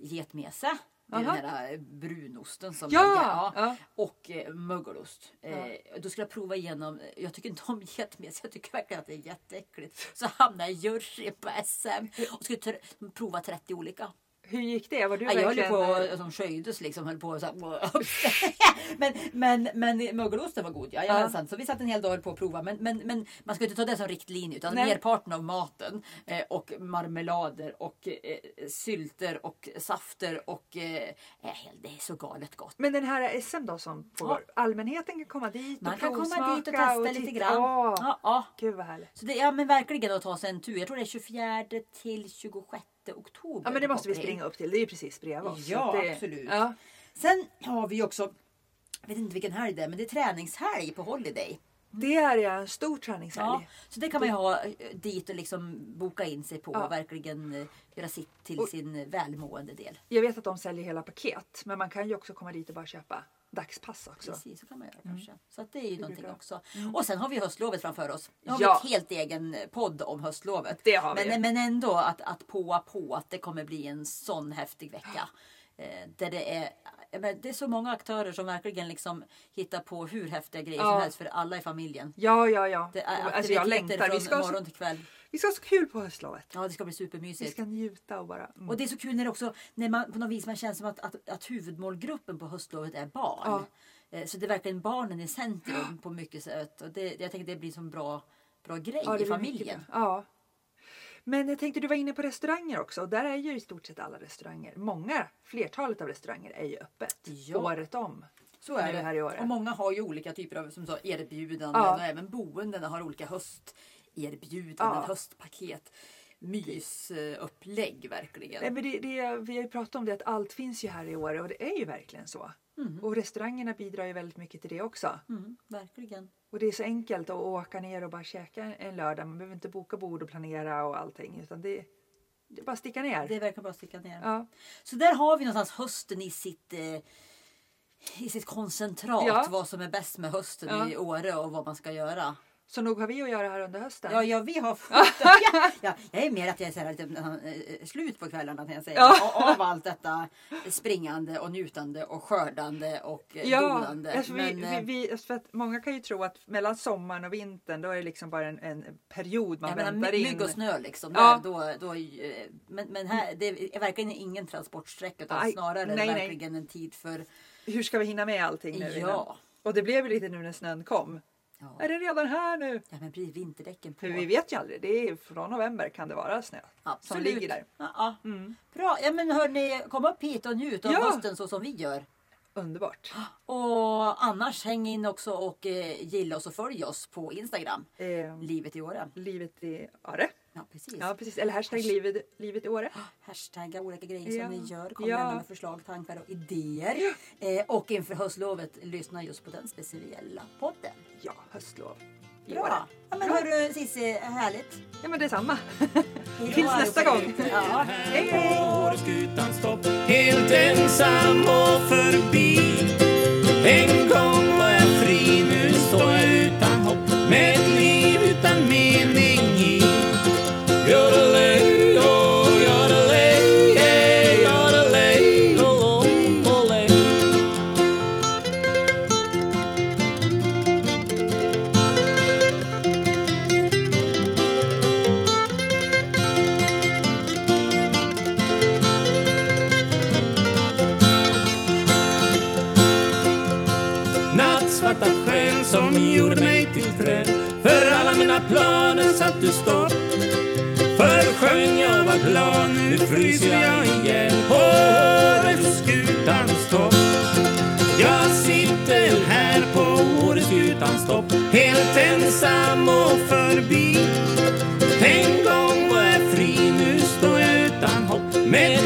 getmese. 0.01 0.79
Den 1.07 1.25
här 1.27 1.73
eh, 1.73 1.79
brunosten 1.79 2.75
som 2.75 2.89
Ja, 2.93 3.03
ligger. 3.03 3.63
ja. 3.67 3.77
Och 3.95 4.31
eh, 4.31 4.53
mögelost. 4.55 5.33
Eh, 5.43 5.67
Då 6.01 6.11
skulle 6.11 6.23
jag 6.25 6.31
prova 6.31 6.57
igenom. 6.57 7.01
Jag 7.17 7.33
tycker 7.35 7.49
inte 7.49 7.63
om 7.67 7.83
getmese. 7.97 8.41
Jag 8.43 8.53
tycker 8.53 8.73
verkligen 8.73 9.01
att 9.01 9.07
det 9.07 9.15
är 9.15 9.27
jätteäckligt. 9.27 10.11
Så 10.19 10.27
hamnade 10.37 10.71
jag 10.71 10.73
i 10.73 10.75
juryn 10.75 11.35
på 11.41 11.49
SM 11.65 12.07
och 12.35 12.45
skulle 12.45 12.79
prova 13.15 13.41
30 13.41 13.75
olika. 13.75 14.13
Hur 14.53 14.61
gick 14.61 14.91
det? 14.91 15.07
Var 15.07 15.17
du 15.17 15.25
Ja, 15.25 15.33
jag 15.33 15.43
höll 15.43 15.57
ju 15.57 15.63
verkligen... 15.63 16.11
på 16.11 16.17
som 16.17 16.33
sköjdes 16.33 16.81
liksom. 16.81 17.07
Höll 17.07 17.19
på 17.19 17.41
så 17.41 17.47
här, 17.47 17.55
men, 18.99 19.13
men, 19.33 19.69
men 19.75 20.17
mögelosten 20.17 20.65
var 20.65 20.71
god. 20.71 20.89
Ja, 20.93 21.05
jajamensan. 21.05 21.49
Så 21.49 21.57
vi 21.57 21.67
satt 21.67 21.81
en 21.81 21.87
hel 21.87 22.03
dag 22.03 22.19
och 22.19 22.25
på 22.25 22.31
att 22.31 22.39
prova. 22.39 22.63
Men, 22.63 22.77
men, 22.81 22.99
men 22.99 23.27
man 23.45 23.55
ska 23.57 23.65
inte 23.65 23.77
ta 23.77 23.85
det 23.85 23.97
som 23.97 24.09
riktlinje. 24.09 24.57
Utan 24.57 24.75
Nej. 24.75 24.87
merparten 24.87 25.33
av 25.33 25.45
maten 25.45 26.03
eh, 26.27 26.43
och 26.51 26.73
marmelader 26.79 27.83
och 27.83 28.09
eh, 28.09 28.69
sylter 28.69 29.47
och 29.47 29.69
safter 29.79 30.51
och 30.51 30.77
eh, 30.77 30.83
helt- 31.43 31.83
det 31.83 31.89
är 31.89 31.99
så 32.01 32.15
galet 32.17 32.57
gott. 32.57 32.75
Men 32.79 32.93
den 32.93 33.05
här 33.05 33.41
SM 33.41 33.67
då 33.67 33.79
som 33.79 34.11
pågår, 34.11 34.45
allmänheten 34.57 35.15
kan 35.15 35.25
komma 35.25 35.51
dit 35.51 35.81
Man 35.81 35.95
och 35.95 36.01
kan 36.01 36.15
komma 36.15 36.55
dit 36.57 36.69
och 36.69 36.75
testa 36.75 36.95
lite 36.99 37.15
titta. 37.21 37.31
grann. 37.33 37.57
Åh, 37.57 37.95
Ja, 38.01 38.19
ja. 38.23 38.45
Gud 38.59 38.75
vad 38.75 38.87
härligt. 38.87 39.19
Så 39.19 39.27
det 39.27 39.35
ja, 39.35 39.53
men 39.53 39.67
verkligen 39.67 40.13
att 40.13 40.23
ta 40.23 40.37
sig 40.37 40.51
en 40.51 40.61
tur. 40.61 40.77
Jag 40.79 40.87
tror 40.87 40.97
det 40.97 41.03
är 41.03 41.07
24 41.07 41.65
till 42.03 42.31
26 42.33 42.83
oktober. 43.09 43.63
Ja 43.65 43.71
men 43.73 43.83
det 43.83 43.89
måste 43.89 44.09
vi 44.09 44.15
springa 44.15 44.45
upp 44.45 44.57
till, 44.57 44.71
det 44.71 44.77
är 44.77 44.81
ju 44.81 44.87
precis 44.87 45.21
bredvid 45.21 45.53
oss. 45.53 45.69
Ja, 45.69 46.01
det, 46.03 46.13
absolut. 46.13 46.49
Ja. 46.51 46.75
Sen 47.15 47.47
har 47.61 47.89
vi 47.89 48.03
också 48.03 48.33
jag 49.01 49.09
vet 49.09 49.19
inte 49.19 49.35
vilken 49.35 49.53
helg 49.53 49.75
det 49.75 49.83
är, 49.83 49.89
men 49.89 49.99
det 49.99 50.05
är 50.05 50.09
träningshelg 50.09 50.93
på 50.93 51.03
Holiday. 51.03 51.61
Det 51.91 52.15
är 52.15 52.39
en 52.39 52.69
stor 52.69 52.97
träningshelg. 52.97 53.47
Ja, 53.47 53.63
så 53.89 54.01
det 54.01 54.09
kan 54.09 54.21
man 54.21 54.29
ju 54.29 54.35
ha 54.35 54.63
eh, 54.65 54.71
dit 54.95 55.29
och 55.29 55.35
liksom 55.35 55.79
boka 55.99 56.25
in 56.25 56.45
sig 56.45 56.59
på 56.59 56.73
Ja. 56.75 56.85
och 56.87 56.93
verkligen 56.93 57.55
eh, 57.55 57.67
göra 57.95 58.09
sitt 58.09 58.45
till 58.45 58.59
Och- 58.61 58.69
sin 58.69 59.11
välmående 59.11 59.73
del. 59.75 59.99
Jag 60.09 60.23
vet 60.23 60.39
att 60.39 60.45
de 60.45 60.59
säljer 60.59 60.85
hela 60.85 61.03
paket, 61.03 61.63
men 61.65 61.79
man 61.79 61.91
kan 61.91 62.09
ju 62.09 62.15
också 62.15 62.33
komma 62.35 62.53
dit 62.53 62.69
och 62.69 62.75
bara 62.75 62.87
köpa 62.87 63.25
dagspass 63.53 64.07
också. 64.07 64.33
Precis, 64.33 64.61
så 64.61 64.67
kan 64.67 64.79
man 64.79 64.89
göra 64.89 64.99
kanske. 65.03 65.33
Så 65.49 65.63
att 65.63 65.73
det 65.73 65.79
är 65.79 65.91
ju 65.91 66.01
någonting 66.01 66.23
bra. 66.25 66.33
också. 66.33 66.61
Och 66.95 67.05
sen 67.07 67.19
har 67.19 67.29
vi 67.29 67.39
höstlovet 67.41 67.81
framför 67.83 68.11
oss. 68.11 68.31
Nu 68.43 68.53
har 68.53 68.61
Ja. 68.61 68.81
vi 68.85 68.89
ett 68.89 68.93
helt 68.93 69.11
egen 69.11 69.57
podd 69.71 70.03
om 70.03 70.21
höstlovet. 70.25 70.81
Det 70.85 70.95
har 70.97 71.15
vi. 71.15 71.29
Men, 71.29 71.41
men 71.41 71.57
ändå 71.57 71.95
att, 71.95 72.21
att 72.21 72.47
påa 72.47 72.79
på 72.79 73.15
att 73.15 73.31
det 73.31 73.39
kommer 73.39 73.65
bli 73.65 73.87
en 73.87 74.07
sån 74.07 74.53
häftig 74.53 74.91
vecka. 74.93 75.29
Eh, 75.77 76.09
där 76.17 76.31
det 76.31 76.57
är, 76.57 76.71
men 77.21 77.41
det 77.41 77.49
är 77.49 77.53
så 77.53 77.69
många 77.69 77.91
aktörer 77.93 78.33
som 78.33 78.47
verkligen 78.47 78.89
liksom 78.89 79.25
hittar 79.53 79.81
på 79.81 80.07
hur 80.07 80.29
häftiga 80.29 80.63
grejer 80.63 80.81
Ja. 80.83 80.93
som 80.93 81.01
helst 81.03 81.19
för 81.19 81.25
alla 81.25 81.57
i 81.57 81.61
familjen. 81.61 82.13
Ja, 82.17 82.49
ja, 82.49 82.69
ja. 82.69 82.91
Det 82.93 83.01
är 83.03 83.31
alltså, 83.31 83.53
jag 83.53 83.69
längtar. 83.69 83.99
Vi 84.05 84.11
från 84.11 84.21
ska, 84.21 84.35
ha 84.37 84.43
så, 84.43 84.49
morgon 84.49 84.65
till 84.65 84.75
kväll. 84.75 84.99
vi 85.31 85.39
ska 85.39 85.47
ha 85.49 85.53
så 85.55 85.61
kul 85.63 85.87
på 85.87 86.01
höstlovet. 86.01 86.47
Ja, 86.55 86.63
det 86.63 86.71
ska 86.71 86.85
bli 86.85 86.91
Vi 86.91 86.97
supermysigt. 86.97 87.53
ska 87.53 87.65
njuta 87.65 88.21
och 88.21 88.27
bara... 88.27 88.47
Mm. 88.47 88.69
Och 88.69 88.77
det 88.77 88.85
är 88.85 88.89
så 88.89 88.97
kul 88.97 89.15
när 89.17 89.25
det 89.25 89.31
också 89.31 89.55
när 89.75 89.89
man 89.89 90.13
på 90.13 90.19
något 90.19 90.31
vis 90.31 90.47
man 90.47 90.57
känner 90.57 90.75
som 90.75 90.87
att, 90.87 91.01
att, 91.01 91.29
att 91.29 91.51
huvudmålgruppen 91.51 92.39
på 92.39 92.47
höstlovet 92.47 92.95
är 92.95 93.07
barn. 93.07 93.65
Eh, 94.11 94.27
Så 94.27 94.37
det 94.39 94.47
är 94.47 94.49
verkligen 94.49 94.81
barnen 94.81 95.21
i 95.21 95.29
centrum 95.29 95.99
på 96.03 96.11
mycket 96.11 96.45
sätt. 96.45 96.81
Och 96.83 96.91
det, 96.91 97.21
jag 97.21 97.31
tänker 97.31 97.47
det 97.55 97.61
blir 97.61 97.73
som 97.73 97.91
bra, 97.91 98.23
bra 98.65 98.77
grej 98.77 99.03
Ja, 99.05 99.19
i 99.19 99.25
familjen. 99.27 99.85
Ja. 99.93 100.25
Men 101.25 101.49
jag 101.49 101.59
tänkte 101.59 101.81
du 101.81 101.89
var 101.89 101.97
inne 101.97 102.13
på 102.13 102.23
restauranger 102.23 102.81
också. 102.81 103.01
Och 103.01 103.09
där 103.09 103.25
är 103.25 103.37
ju 103.37 103.57
i 103.57 103.61
stort 103.61 103.87
sett 103.87 103.99
alla 103.99 104.19
restauranger. 104.21 104.77
Många, 104.77 105.27
flertalet 105.45 106.01
av 106.01 106.09
restauranger 106.09 106.51
är 106.51 106.65
ju 106.67 106.77
öppet 106.79 107.17
Ja. 107.25 107.59
året 107.59 107.95
om. 107.95 108.27
Så 108.61 108.77
är 108.77 108.93
det. 108.93 108.99
här 108.99 109.15
i 109.15 109.23
Åre. 109.23 109.39
Och 109.41 109.47
många 109.47 109.71
har 109.71 109.93
ju 109.93 110.01
olika 110.01 110.33
typer 110.33 110.57
av 110.57 110.71
som 110.71 110.87
sa, 110.87 110.99
erbjudanden 111.03 111.83
Ja. 111.83 111.95
och 111.95 112.01
även 112.03 112.31
boendena 112.31 112.89
har 112.89 113.03
olika 113.03 113.27
hösterbjudanden, 113.27 114.77
Ja. 114.79 115.05
höstpaket. 115.09 115.93
Mysupplägg 116.39 118.07
verkligen. 118.11 118.63
Nej, 118.63 118.71
men 118.71 118.83
det, 118.83 118.99
det, 118.99 119.37
vi 119.37 119.57
har 119.57 119.63
ju 119.63 119.69
pratat 119.69 119.95
om 119.95 120.05
det 120.05 120.13
att 120.13 120.23
allt 120.27 120.53
finns 120.53 120.85
ju 120.85 120.89
här 120.89 121.05
i 121.09 121.17
Åre 121.17 121.41
och 121.41 121.49
det 121.49 121.63
är 121.73 121.79
ju 121.79 121.85
verkligen 121.85 122.29
så. 122.29 122.51
Och 123.03 123.15
restaurangerna 123.15 123.73
bidrar 123.73 124.05
ju 124.05 124.13
väldigt 124.13 124.37
mycket 124.37 124.61
till 124.61 124.71
det 124.71 124.83
också. 124.83 125.21
Mm, 125.29 125.57
verkligen. 125.69 126.31
Och 126.51 126.59
det 126.59 126.67
är 126.67 126.73
så 126.73 126.83
enkelt 126.83 127.31
att 127.31 127.37
åka 127.37 127.81
ner 127.81 128.05
och 128.05 128.11
bara 128.11 128.25
käka 128.25 128.65
en- 128.65 128.75
en 128.79 128.97
lördag. 128.97 129.27
Man 129.27 129.39
behöver 129.39 129.55
inte 129.55 129.69
boka 129.69 129.97
bord 129.97 130.23
och 130.23 130.29
planera 130.29 130.85
och 130.85 130.99
allting. 130.99 131.41
Utan 131.43 131.61
det, 131.63 131.85
det 132.49 132.61
är 132.61 132.65
bara 132.65 132.73
att 132.73 132.79
sticka 132.79 133.03
ner. 133.03 133.29
Det 133.29 133.39
verkar 133.39 133.63
bara 133.63 133.69
att 133.71 133.77
sticka 133.77 134.01
ner. 134.01 134.21
Ja. 134.25 134.47
Så 134.83 134.97
där 134.97 135.15
har 135.15 135.39
vi 135.39 135.45
någonstans 135.45 135.71
hösten 135.71 136.23
i 136.23 136.31
sitt, 136.31 136.73
eh, 136.73 136.97
i 138.25 138.29
sitt 138.29 138.45
koncentrat. 138.47 139.25
Ja. 139.27 139.47
Vad 139.51 139.69
som 139.69 139.81
är 139.81 139.89
bäst 139.89 140.19
med 140.19 140.31
hösten 140.31 140.69
Ja. 140.69 140.89
i 140.89 140.97
Åre 140.97 141.35
och 141.35 141.53
vad 141.53 141.65
man 141.67 141.77
ska 141.77 141.93
göra. 141.93 142.37
Så 142.75 142.83
nog 142.83 143.01
har 143.01 143.07
vi 143.07 143.23
att 143.23 143.31
göra 143.31 143.49
här 143.49 143.61
under 143.61 143.81
hösten. 143.81 144.13
Ja, 144.13 144.25
ja 144.25 144.41
vi 144.41 144.59
har 144.59 144.79
ja, 144.91 145.05
ja, 145.81 145.95
Jag 146.11 146.23
är 146.25 146.31
mer 146.31 146.49
att 146.51 146.61
jag 146.61 146.69
är 146.69 146.73
så 146.73 146.81
här 146.81 146.97
eh, 147.01 147.87
slut 147.87 148.19
på 148.19 148.29
kvällarna 148.29 148.65
kan 148.67 148.75
jag 148.75 148.85
säga. 148.85 148.97
Ja. 149.01 149.55
Av- 149.55 149.63
allt 149.63 149.85
detta 149.85 150.29
springande 150.69 151.39
och 151.39 151.51
njutande 151.51 152.05
och 152.05 152.23
skördande 152.23 153.01
och 153.01 153.37
eh, 153.37 153.49
Ja, 153.51 153.61
donande. 153.61 154.13
alltså 154.15 154.33
vi, 154.33 154.55
Men, 154.55 154.87
vi, 154.87 155.09
vi, 155.11 155.17
för 155.17 155.35
att 155.35 155.53
många 155.53 155.81
kan 155.81 155.95
ju 155.95 156.01
tro 156.01 156.23
att 156.25 156.37
mellan 156.47 156.77
sommaren 156.77 157.25
och 157.25 157.33
vintern 157.33 157.83
då 157.83 157.91
är 157.91 157.97
det 157.97 158.03
liksom 158.03 158.31
bara 158.31 158.47
en, 158.47 158.59
en 158.59 158.85
period 159.09 159.61
man 159.61 159.71
jag 159.71 159.77
menar, 159.77 159.93
väntar 159.93 160.13
my- 160.13 160.19
in. 160.19 160.25
mygg 160.25 160.43
och 160.43 160.51
snö 160.51 160.79
liksom. 160.79 161.13
Ja. 161.17 161.41
Där, 161.45 161.51
då, 161.79 161.87
då, 161.87 161.95
men, 162.69 162.89
men 162.89 163.07
här, 163.07 163.35
det 163.35 163.77
är 163.77 163.81
verkligen 163.81 164.11
ingen 164.13 164.47
transportsträcka 164.47 165.25
utan 165.25 165.53
snarare 165.53 165.87
nej, 165.87 165.97
nej. 166.07 166.29
verkligen 166.29 166.55
en 166.55 166.67
tid 166.67 166.95
för 166.95 167.25
Hur 167.67 167.83
ska 167.83 167.99
vi 167.99 168.05
hinna 168.05 168.27
med 168.27 168.45
allting 168.45 168.79
nu? 168.79 168.97
innan? 168.99 169.11
Ja. 169.11 169.37
Och 169.63 169.75
det 169.75 169.83
blev 169.83 170.05
ju 170.07 170.13
lite 170.13 170.29
nu 170.29 170.39
när 170.39 170.53
snön 170.53 170.85
kom. 170.85 171.21
Ja. 171.63 171.85
Är 171.85 171.89
det 171.89 171.99
redan 171.99 172.27
här 172.27 172.57
nu? 172.57 172.81
Ja, 172.91 172.97
men 173.01 173.11
blir 173.11 173.33
vinterdäcken 173.33 173.95
på. 173.95 174.01
För 174.01 174.09
vi 174.09 174.27
vet 174.27 174.53
ju 174.53 174.57
aldrig. 174.57 174.83
Det 174.83 175.09
är 175.09 175.17
från 175.17 175.51
november 175.51 175.89
kan 175.89 176.09
det 176.09 176.15
vara 176.15 176.43
snö 176.43 176.59
som 176.61 176.93
Absolut. 176.93 177.25
ligger 177.35 177.49
där. 177.49 177.65
Ja, 177.77 177.91
ja. 177.97 178.15
Mm. 178.25 178.55
Bra, 178.75 178.97
ja, 179.03 179.13
men 179.13 179.31
hörni, 179.31 179.83
kom 179.89 180.05
upp 180.05 180.23
hit 180.23 180.47
och 180.47 180.57
njut 180.57 180.85
av 180.85 180.93
Ja. 180.93 181.01
hösten 181.01 181.37
så 181.37 181.49
som 181.49 181.63
vi 181.63 181.71
gör. 181.71 182.05
Underbart. 182.55 183.15
Och 183.47 184.25
annars 184.25 184.65
häng 184.65 184.87
in 184.87 185.07
också 185.07 185.33
och 185.33 185.67
eh, 185.67 186.03
gilla 186.03 186.37
oss 186.37 186.47
och 186.47 186.55
följ 186.55 186.85
oss 186.85 187.07
på 187.07 187.33
Instagram. 187.33 187.85
Eh, 187.97 188.39
Livet 188.41 188.77
i 188.77 188.81
Åre. 188.81 189.09
livet 189.15 189.63
i 189.65 189.89
Åre. 190.05 190.29
Ja, 190.55 190.67
precis. 190.73 190.95
Ja 191.01 191.15
precis. 191.19 191.39
Eller 191.39 191.53
hashtag 191.53 191.81
livet, 191.85 192.17
livet 192.39 192.65
i 192.65 192.69
Åre. 192.69 192.91
Hashtagga 193.21 193.81
olika 193.81 194.07
grejer 194.07 194.31
Ja. 194.39 194.45
som 194.49 194.53
ni 194.61 194.67
gör. 194.67 194.91
Kom 194.91 195.09
Ja. 195.09 195.19
gärna 195.19 195.35
med 195.35 195.47
förslag, 195.47 195.81
tankar 195.87 196.17
och 196.17 196.31
idéer. 196.31 196.97
Eh, 197.41 197.65
och 197.69 197.91
inför 197.91 198.15
höstlovet, 198.15 198.71
lyssna 198.83 199.23
just 199.23 199.45
på 199.45 199.51
den 199.51 199.69
speciella 199.69 200.43
podden. 200.61 200.93
Ja, 201.21 201.33
höstlov. 201.51 201.97
I 202.47 202.53
Åre. 202.53 202.61
Bra! 202.63 202.89
Ja, 203.11 203.17
men 203.19 203.29
Bra. 203.29 203.37
hörru 203.37 203.73
Cissi, 203.73 204.13
härligt. 204.13 204.79
Ja 205.03 205.09
men 205.09 205.19
detsamma. 205.19 205.59
Tills 206.55 206.57
nästa 206.67 207.05
gång. 207.05 207.35
Ja. 207.51 207.85
Hej 207.89 208.29
hej! 208.31 208.59
Helt 210.07 210.51
ensam 210.53 211.41
och 211.41 211.89
förbi 211.89 212.59
En 213.67 214.09
gång 214.09 214.52
svarta 244.83 245.07
själ 245.27 245.65
som 245.65 245.99
gjorde 245.99 246.37
mig 246.37 246.69
till 246.75 247.05
träd. 247.05 247.27
För 247.63 247.91
alla 247.91 248.15
mina 248.19 248.41
planer 248.41 249.13
satt 249.13 249.41
du 249.41 249.47
stopp. 249.47 249.93
Förr 250.97 251.35
sjöng 251.35 251.79
jag 251.79 252.05
var 252.05 252.31
glad, 252.31 252.71
nu 252.71 252.99
fryser 252.99 253.63
jag 253.63 253.87
ihjäl. 253.87 254.33
På 254.49 254.55
Åreskutans 255.45 256.69
topp 256.71 256.95
Jag 258.01 258.31
sitter 258.31 259.27
här 259.27 259.63
på 259.75 260.03
Åreskutans 260.27 261.07
topp 261.07 261.33
Helt 261.53 261.97
ensam 261.97 262.89
och 262.89 263.19
förbi. 263.29 263.99
En 265.05 265.45
gång 265.45 265.95
var 265.95 266.03
jag 266.03 266.23
fri, 266.33 266.73
nu 266.79 267.01
står 267.01 267.41
jag 267.41 267.61
utan 267.61 268.05
hopp. 268.05 268.47
Med 268.47 268.79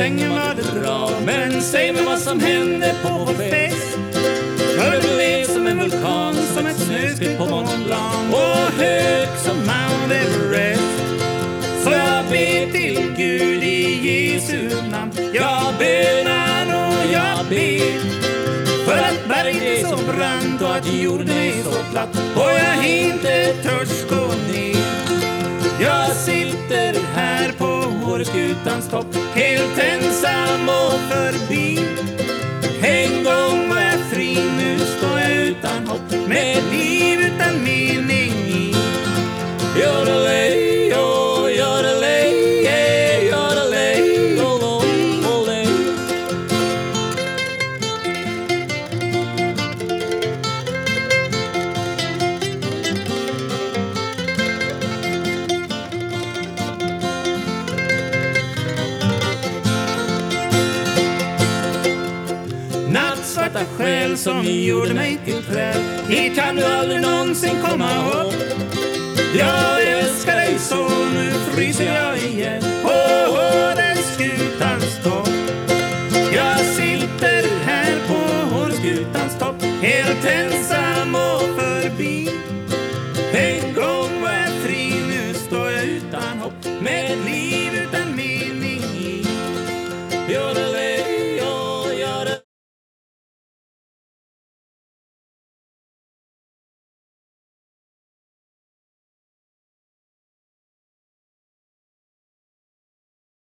sängen 0.00 0.30
var 0.30 0.54
det 0.54 0.80
bra 0.80 1.10
Men 1.24 1.62
säg 1.62 1.92
mig 1.92 2.04
vad 2.04 2.18
som 2.18 2.40
hände 2.40 2.94
på 3.02 3.08
vår 3.08 3.34
fest. 3.34 3.98
För 4.76 5.02
du 5.02 5.14
blev 5.16 5.44
som 5.44 5.66
en 5.66 5.78
vulkan, 5.78 6.34
som 6.34 6.66
ett 6.66 6.76
snöskred 6.76 7.38
på 7.38 7.46
Mont 7.46 7.84
Blanc 7.86 8.34
och 8.34 8.80
hög 8.82 9.28
som 9.44 9.56
Mount 9.56 10.14
Everest. 10.14 11.02
Så 11.84 11.90
jag 11.90 12.24
ber 12.24 12.72
till 12.72 13.14
Gud 13.16 13.62
i 13.62 13.80
Jesu 14.08 14.68
namn. 14.90 15.12
Jag 15.32 15.74
bönar 15.78 16.66
och 16.82 17.12
jag 17.12 17.46
ber. 17.48 18.00
För 18.86 18.98
att 18.98 19.28
berget 19.28 19.62
är 19.62 19.86
så 19.86 19.96
brant 19.96 20.62
och 20.62 20.76
att 20.76 20.94
jorden 20.94 21.30
är 21.30 21.62
så 21.62 21.90
platt. 21.92 22.08
Och 22.36 22.50
jag 22.52 22.88
inte 22.88 23.54
törs 23.62 24.08
gå 24.10 24.26
ner. 24.52 24.89
Skutans 28.24 28.88
topp 28.90 29.14
Helt 29.34 29.78
ensam 29.78 30.68
och 30.68 31.00
förbi. 31.10 31.89
Som 64.30 64.44
gjorde 64.44 64.94
mig 64.94 65.18
till 65.24 65.42
träd. 65.42 65.76
Hit 66.08 66.36
kan 66.36 66.56
du 66.56 66.64
aldrig 66.64 67.00
någonsin 67.00 67.56
komma 67.62 67.90
upp. 68.12 68.34
Jag 69.38 69.82
älskar 69.82 70.36
dig 70.36 70.58
så, 70.58 70.88
nu 71.14 71.32
fryser 71.54 71.94
jag 71.94 72.18
igen 72.18 72.62
på 72.82 72.90
Åreskutans 73.32 75.04
topp. 75.04 75.28
Jag 76.34 76.58
sitter 76.58 77.64
här 77.64 77.94
på 78.08 78.56
Åreskutans 78.58 79.38
topp 79.38 79.62
helt 79.82 80.24
ensam 80.24 80.89